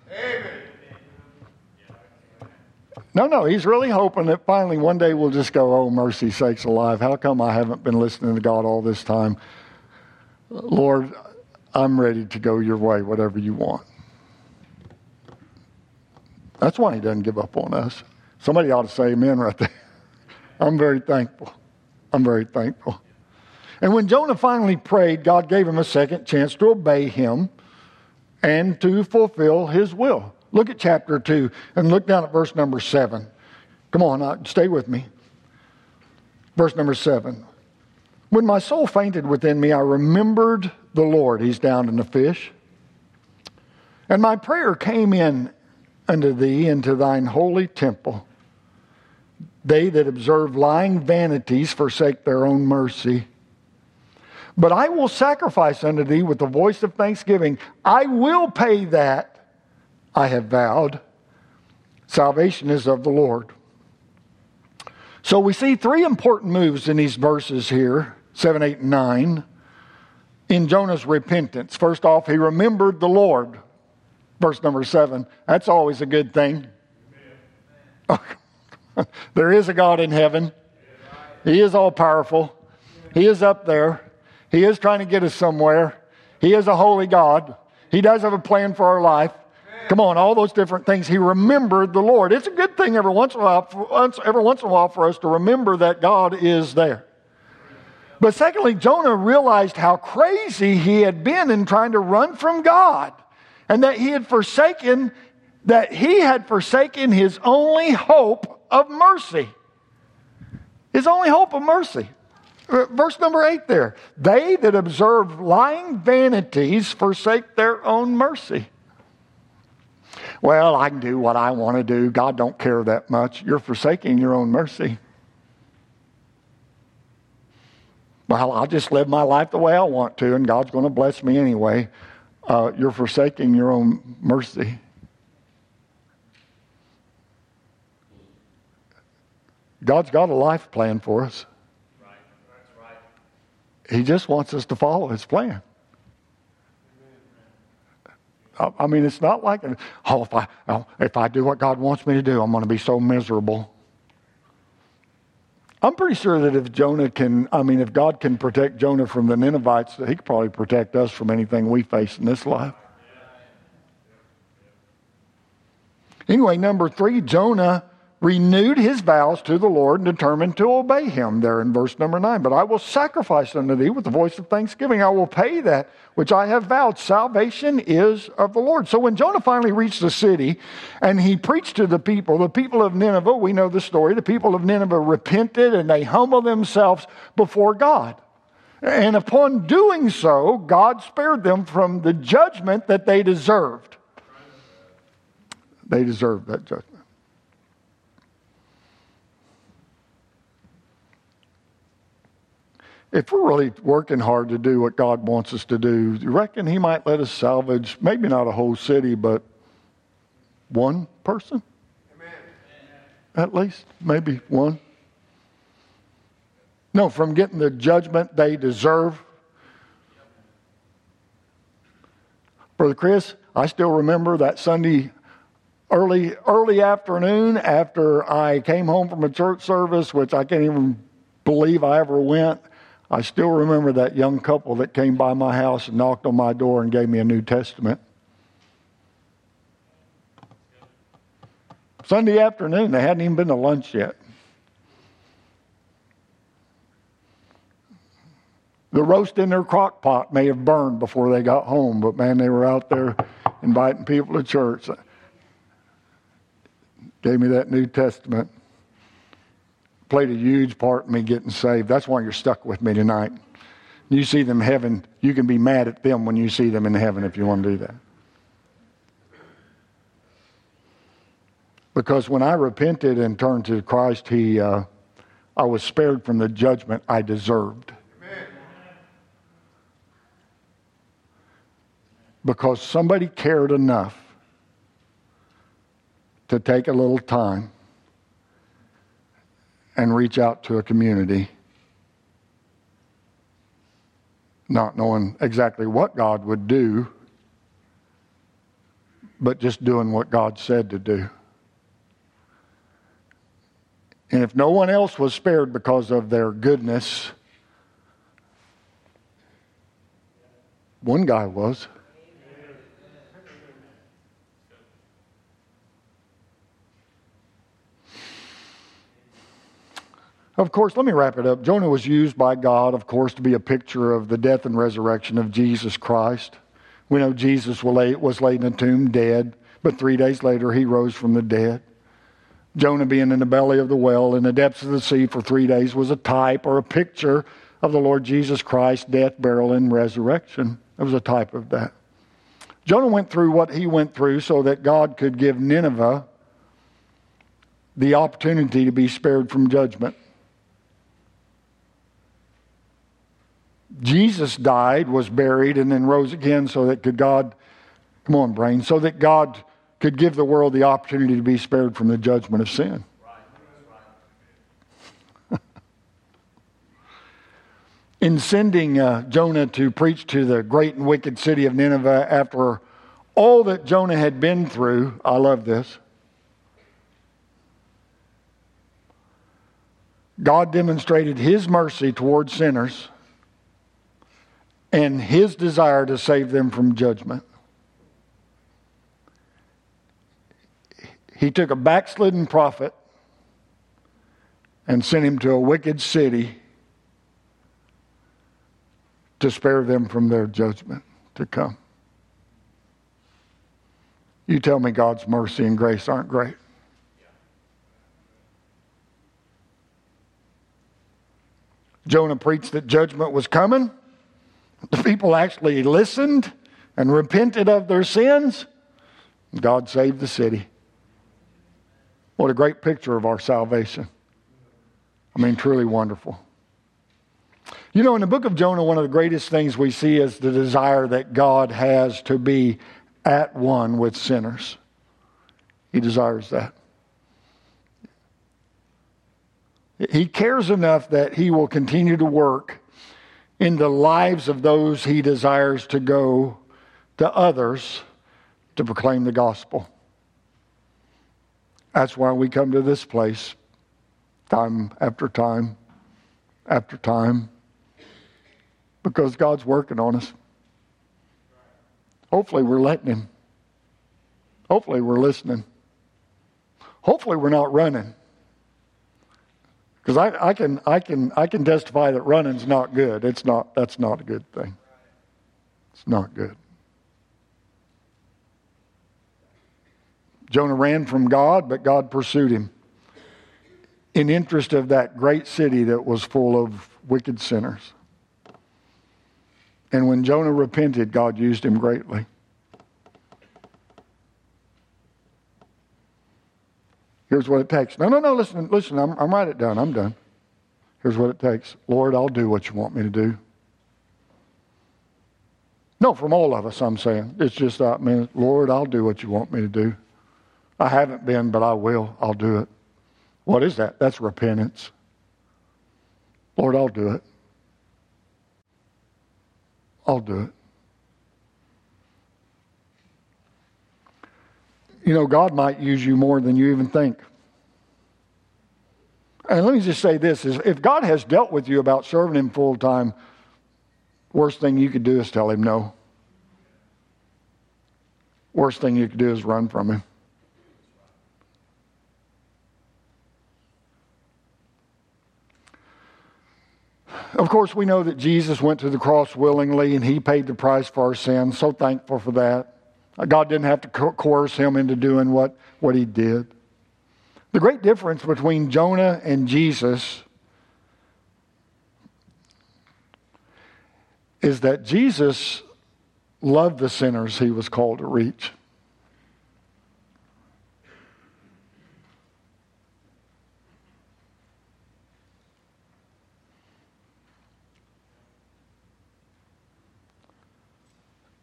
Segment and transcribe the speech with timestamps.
[3.15, 6.65] No, no, He's really hoping that finally one day we'll just go, oh, mercy sakes
[6.65, 7.01] alive.
[7.01, 9.37] How come I haven't been listening to God all this time?
[10.51, 11.13] Lord,
[11.75, 13.87] I'm ready to go your way, whatever you want.
[16.61, 18.03] That's why He doesn't give up on us.
[18.39, 19.71] Somebody ought to say amen right there.
[20.61, 21.53] I'm very thankful.
[22.13, 23.01] I'm very thankful.
[23.81, 27.51] And when Jonah finally prayed, God gave him a second chance to obey him
[28.43, 30.35] and to fulfill his will.
[30.53, 33.27] Look at chapter 2 and look down at verse number 7.
[33.91, 35.07] Come on, uh, stay with me.
[36.57, 37.45] Verse number 7.
[38.31, 41.41] When my soul fainted within me, I remembered the Lord.
[41.41, 42.51] He's down in the fish.
[44.09, 45.51] And my prayer came in
[46.09, 48.27] unto thee into thine holy temple.
[49.65, 53.27] They that observe lying vanities forsake their own mercy.
[54.57, 57.59] But I will sacrifice unto thee with the voice of thanksgiving.
[57.85, 59.49] I will pay that
[60.15, 61.01] I have vowed.
[62.07, 63.49] Salvation is of the Lord.
[65.25, 69.45] So we see three important moves in these verses here 7, 8, and 9
[70.51, 71.79] in Jonah's repentance.
[71.79, 73.59] First off, he remembered the Lord.
[74.39, 75.27] Verse number 7.
[75.49, 76.67] That's always a good thing.
[79.35, 80.53] there is a God in heaven.
[81.43, 82.55] He is all powerful.
[83.15, 84.13] He is up there.
[84.51, 85.99] He is trying to get us somewhere.
[86.39, 87.57] He is a holy God.
[87.91, 89.33] He does have a plan for our life.
[89.89, 91.07] Come on, all those different things.
[91.07, 92.33] He remembered the Lord.
[92.33, 95.09] It's a good thing every once in a while, every once in a while for
[95.09, 97.05] us to remember that God is there.
[98.21, 103.13] But secondly, Jonah realized how crazy he had been in trying to run from God
[103.69, 105.13] and that he had forsaken
[105.67, 109.49] that he had forsaken his only hope of mercy.
[110.93, 112.09] His only hope of mercy.
[112.69, 113.97] Uh, verse number eight there.
[114.17, 118.69] They that observe lying vanities forsake their own mercy.
[120.45, 122.11] Well, I can do what I want to do.
[122.11, 123.43] God don't care that much.
[123.43, 124.99] You're forsaking your own mercy.
[128.29, 130.91] Well, I'll just live my life the way I want to, and God's going to
[130.91, 131.89] bless me anyway.
[132.47, 134.79] Uh, you're forsaking your own mercy.
[139.83, 141.47] God's got a life plan for us.
[142.03, 142.11] Right.
[142.83, 143.97] Right.
[143.97, 145.63] He just wants us to follow his plan.
[148.59, 149.63] I mean, it's not like,
[150.07, 152.63] oh, if I, oh, if I do what God wants me to do, I'm going
[152.63, 153.71] to be so miserable.
[155.83, 159.27] I'm pretty sure that if Jonah can, I mean, if God can protect Jonah from
[159.27, 162.75] the Ninevites, he could probably protect us from anything we face in this life.
[166.27, 167.85] Anyway, number three, Jonah
[168.25, 172.19] renewed his vows to the Lord and determined to obey him there in verse number
[172.19, 172.41] nine.
[172.41, 175.03] But I will sacrifice unto thee with the voice of thanksgiving.
[175.03, 176.99] I will pay that which I have vowed.
[176.99, 178.89] Salvation is of the Lord.
[178.89, 180.59] So when Jonah finally reached the city
[181.03, 184.23] and he preached to the people, the people of Nineveh, we know the story, the
[184.23, 187.07] people of Nineveh repented and they humbled themselves
[187.37, 188.17] before God.
[188.81, 193.97] And upon doing so, God spared them from the judgment that they deserved.
[195.87, 196.94] They deserved that judgment.
[203.15, 206.67] If we're really working hard to do what God wants us to do, you reckon
[206.67, 209.43] He might let us salvage maybe not a whole city, but
[210.69, 211.63] one person?
[212.17, 212.35] Amen.
[213.37, 214.81] At least, maybe one.
[216.93, 219.23] No, from getting the judgment they deserve.
[222.77, 225.13] Brother Chris, I still remember that Sunday
[225.89, 231.01] early early afternoon after I came home from a church service, which I can't even
[231.45, 232.61] believe I ever went.
[233.11, 236.53] I still remember that young couple that came by my house and knocked on my
[236.53, 238.01] door and gave me a New Testament.
[242.05, 244.17] Sunday afternoon, they hadn't even been to lunch yet.
[248.93, 252.39] The roast in their crock pot may have burned before they got home, but man,
[252.39, 253.17] they were out there
[253.63, 254.89] inviting people to church.
[257.23, 258.51] Gave me that New Testament
[260.09, 261.89] played a huge part in me getting saved.
[261.89, 263.33] That's why you're stuck with me tonight.
[264.11, 266.87] You see them in heaven, you can be mad at them when you see them
[266.87, 267.95] in heaven if you want to do that.
[271.95, 274.83] Because when I repented and turned to Christ, He, uh,
[275.57, 277.93] I was spared from the judgment I deserved.
[282.45, 284.21] because somebody cared enough
[286.49, 287.71] to take a little time
[289.97, 291.49] and reach out to a community,
[294.69, 297.07] not knowing exactly what God would do,
[299.41, 301.29] but just doing what God said to do.
[304.31, 307.31] And if no one else was spared because of their goodness,
[311.03, 311.87] one guy was.
[320.57, 321.63] Of course, let me wrap it up.
[321.63, 324.79] Jonah was used by God, of course, to be a picture of the death and
[324.79, 326.57] resurrection of Jesus Christ.
[327.09, 331.15] We know Jesus was laid in a tomb dead, but three days later he rose
[331.15, 331.83] from the dead.
[332.77, 335.41] Jonah being in the belly of the whale in the depths of the sea for
[335.41, 337.45] three days was a type or a picture
[337.83, 340.79] of the Lord Jesus Christ's death, burial, and resurrection.
[340.99, 341.93] It was a type of that.
[342.85, 346.25] Jonah went through what he went through so that God could give Nineveh
[347.97, 350.17] the opportunity to be spared from judgment.
[354.01, 357.55] Jesus died, was buried, and then rose again so that could God,
[358.25, 359.63] come on, brain, so that God
[360.01, 363.05] could give the world the opportunity to be spared from the judgment of sin.
[368.21, 372.81] In sending uh, Jonah to preach to the great and wicked city of Nineveh after
[373.35, 375.99] all that Jonah had been through, I love this.
[380.43, 383.09] God demonstrated his mercy towards sinners
[384.95, 387.43] and his desire to save them from judgment.
[391.37, 392.95] He took a backslidden prophet
[394.87, 396.63] and sent him to a wicked city
[399.41, 401.03] to spare them from their judgment
[401.35, 401.77] to come.
[404.47, 406.55] You tell me God's mercy and grace aren't great.
[412.07, 413.91] Jonah preached that judgment was coming.
[414.91, 416.53] The people actually listened
[416.97, 418.67] and repented of their sins.
[419.61, 420.67] God saved the city.
[422.37, 424.09] What a great picture of our salvation.
[425.37, 426.39] I mean, truly wonderful.
[427.93, 430.39] You know, in the book of Jonah, one of the greatest things we see is
[430.39, 432.79] the desire that God has to be
[433.25, 434.77] at one with sinners.
[435.93, 436.75] He desires that.
[440.11, 442.81] He cares enough that he will continue to work
[443.59, 446.59] in the lives of those he desires to go
[447.19, 448.03] to others
[448.77, 449.89] to proclaim the gospel.
[451.95, 453.55] That's why we come to this place
[454.51, 455.77] time after time
[456.67, 457.49] after time
[459.03, 460.33] because God's working on us.
[462.31, 463.29] Hopefully, we're letting Him.
[464.69, 465.63] Hopefully, we're listening.
[467.03, 468.15] Hopefully, we're not running.
[470.05, 473.25] Because I, I, can, I, can, I can testify that running's not good.
[473.25, 474.77] It's not, that's not a good thing.
[475.95, 476.55] It's not good.
[480.51, 482.71] Jonah ran from God, but God pursued him
[484.13, 487.95] in interest of that great city that was full of wicked sinners.
[489.91, 492.27] And when Jonah repented, God used him greatly.
[497.35, 497.99] Here's what it takes.
[497.99, 499.77] No, no, no, listen, listen, I'm, I'm right it done.
[499.77, 500.15] I'm done.
[501.03, 501.75] Here's what it takes.
[501.89, 503.37] Lord, I'll do what you want me to do.
[505.99, 507.35] No, from all of us, I'm saying.
[507.41, 509.97] It's just, I mean, Lord, I'll do what you want me to do.
[510.79, 512.17] I haven't been, but I will.
[512.21, 512.69] I'll do it.
[513.47, 513.99] What is that?
[513.99, 514.93] That's repentance.
[516.57, 517.23] Lord, I'll do it.
[520.07, 520.54] I'll do it.
[525.05, 527.19] You know, God might use you more than you even think.
[529.49, 532.37] And let me just say this is if God has dealt with you about serving
[532.37, 533.13] him full time,
[534.33, 535.93] worst thing you could do is tell him no.
[538.55, 540.03] Worst thing you could do is run from him.
[547.35, 550.55] Of course, we know that Jesus went to the cross willingly and he paid the
[550.55, 551.59] price for our sins.
[551.59, 552.74] So thankful for that.
[553.17, 556.49] God didn't have to coerce him into doing what, what he did.
[557.53, 560.23] The great difference between Jonah and Jesus
[564.43, 565.63] is that Jesus
[566.43, 568.51] loved the sinners he was called to reach.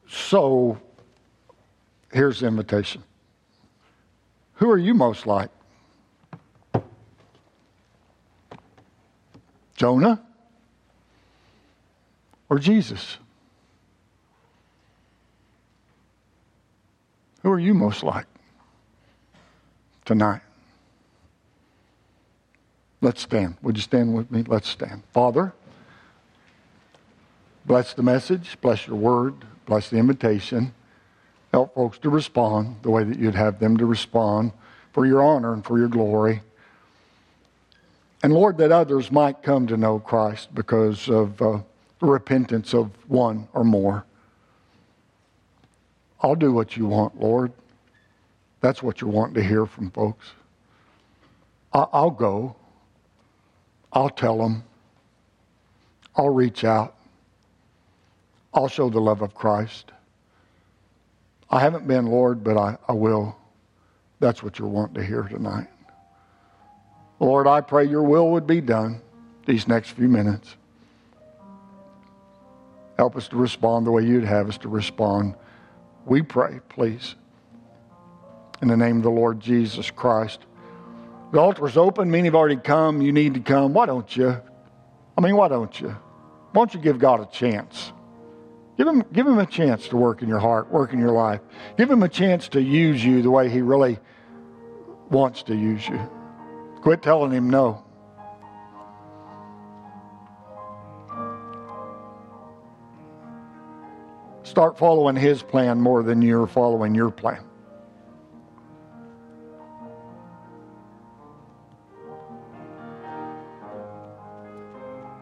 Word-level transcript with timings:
So, 0.08 0.78
Here's 2.12 2.42
the 2.42 2.48
invitation. 2.48 3.04
Who 4.56 4.70
are 4.70 4.78
you 4.78 4.94
most 4.94 5.26
like? 5.26 5.50
Jonah 9.76 10.22
or 12.50 12.60
Jesus? 12.60 13.18
Who 17.42 17.50
are 17.50 17.60
you 17.60 17.74
most 17.74 18.04
like 18.04 18.28
tonight? 20.06 20.42
Let's 23.02 23.24
stand. 23.24 23.56
Would 23.64 23.78
you 23.78 23.82
stand 23.82 24.14
with 24.14 24.30
me? 24.30 24.44
Let's 24.46 24.70
stand. 24.70 25.02
Father, 25.12 25.54
bless 27.66 27.96
the 27.96 28.04
message, 28.04 28.58
bless 28.62 28.86
your 28.86 28.98
word, 28.98 29.34
bless 29.66 29.90
the 29.90 29.98
invitation. 29.98 30.76
Help 31.52 31.76
folks 31.76 31.98
to 32.00 32.10
respond 32.10 32.78
the 32.82 32.90
way 32.90 33.04
that 33.04 33.20
you'd 33.20 33.36
have 33.36 33.60
them 33.60 33.78
to 33.78 33.86
respond 33.86 34.52
for 34.94 35.06
your 35.06 35.22
honor 35.22 35.54
and 35.54 35.66
for 35.66 35.78
your 35.78 35.88
glory. 35.88 36.42
And 38.24 38.34
Lord, 38.34 38.58
that 38.60 38.72
others 38.72 39.12
might 39.12 39.42
come 39.42 39.68
to 39.68 39.78
know 39.78 40.00
Christ 40.00 40.54
because 40.54 41.10
of 41.10 41.42
uh, 41.42 41.60
the 42.00 42.06
repentance 42.06 42.74
of 42.74 42.92
one 43.10 43.48
or 43.54 43.64
more. 43.64 44.06
I'll 46.22 46.36
do 46.36 46.52
what 46.52 46.78
you 46.78 46.86
want, 46.86 47.20
Lord. 47.20 47.52
That's 48.62 48.84
what 48.84 49.02
you're 49.02 49.10
wanting 49.10 49.36
to 49.36 49.44
hear 49.44 49.66
from 49.66 49.90
folks. 49.90 50.32
I'll 51.74 52.12
go. 52.12 52.56
I'll 53.92 54.10
tell 54.10 54.38
them. 54.38 54.64
I'll 56.16 56.30
reach 56.30 56.64
out. 56.64 56.96
I'll 58.54 58.68
show 58.68 58.90
the 58.90 59.00
love 59.00 59.22
of 59.22 59.34
Christ. 59.34 59.92
I 61.52 61.60
haven't 61.60 61.86
been, 61.86 62.08
Lord, 62.08 62.44
but 62.44 62.58
I, 62.58 62.78
I 62.88 62.94
will. 62.94 63.36
That's 64.22 64.42
what 64.42 64.58
you're 64.58 64.70
wanting 64.70 64.96
to 64.96 65.04
hear 65.04 65.24
tonight. 65.24 65.68
Lord, 67.20 67.46
I 67.46 67.60
pray 67.62 67.86
your 67.86 68.04
will 68.04 68.32
would 68.32 68.48
be 68.48 68.62
done 68.62 69.02
these 69.46 69.68
next 69.68 69.90
few 69.90 70.08
minutes. 70.08 70.56
Help 72.98 73.18
us 73.18 73.28
to 73.28 73.36
respond 73.36 73.86
the 73.86 73.92
way 73.92 74.06
you'd 74.06 74.24
have 74.24 74.48
us 74.48 74.58
to 74.60 74.70
respond. 74.70 75.36
We 76.06 76.22
pray, 76.22 76.60
please. 76.70 77.16
In 78.62 78.68
the 78.68 78.78
name 78.78 78.98
of 78.98 79.04
the 79.04 79.12
Lord 79.12 79.40
Jesus 79.40 79.92
Christ. 79.92 80.40
The 81.34 81.40
altar 81.40 81.68
is 81.68 81.78
open. 81.78 82.12
Many 82.12 82.26
have 82.26 82.36
already 82.36 82.58
come. 82.58 83.02
You 83.02 83.12
need 83.12 83.34
to 83.34 83.40
come. 83.40 83.74
Why 83.74 83.86
don't 83.86 84.16
you? 84.16 84.40
I 85.18 85.22
mean, 85.22 85.36
why 85.36 85.48
don't 85.48 85.80
you? 85.80 85.90
Why 85.90 86.54
don't 86.54 86.74
you 86.74 86.80
give 86.80 87.00
God 87.00 87.22
a 87.22 87.26
chance? 87.26 87.92
Give 88.82 88.88
him, 88.88 89.04
give 89.14 89.28
him 89.28 89.38
a 89.38 89.46
chance 89.46 89.88
to 89.90 89.96
work 89.96 90.24
in 90.24 90.28
your 90.28 90.40
heart, 90.40 90.72
work 90.72 90.92
in 90.92 90.98
your 90.98 91.12
life. 91.12 91.40
Give 91.78 91.88
him 91.88 92.02
a 92.02 92.10
chance 92.10 92.48
to 92.48 92.60
use 92.60 93.06
you 93.06 93.22
the 93.22 93.30
way 93.30 93.48
he 93.48 93.62
really 93.62 94.00
wants 95.12 95.44
to 95.44 95.56
use 95.56 95.88
you. 95.88 96.00
Quit 96.82 97.04
telling 97.04 97.32
him 97.32 97.48
no. 97.48 97.84
Start 104.42 104.80
following 104.80 105.16
his 105.16 105.44
plan 105.44 105.80
more 105.80 106.02
than 106.02 106.24
you're 106.24 106.48
following 106.48 106.96
your 106.96 107.12
plan. 107.12 107.44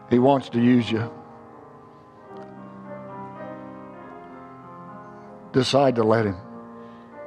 He 0.08 0.18
wants 0.18 0.48
to 0.48 0.62
use 0.62 0.90
you. 0.90 1.12
Decide 5.52 5.96
to 5.96 6.04
let 6.04 6.26
him. 6.26 6.49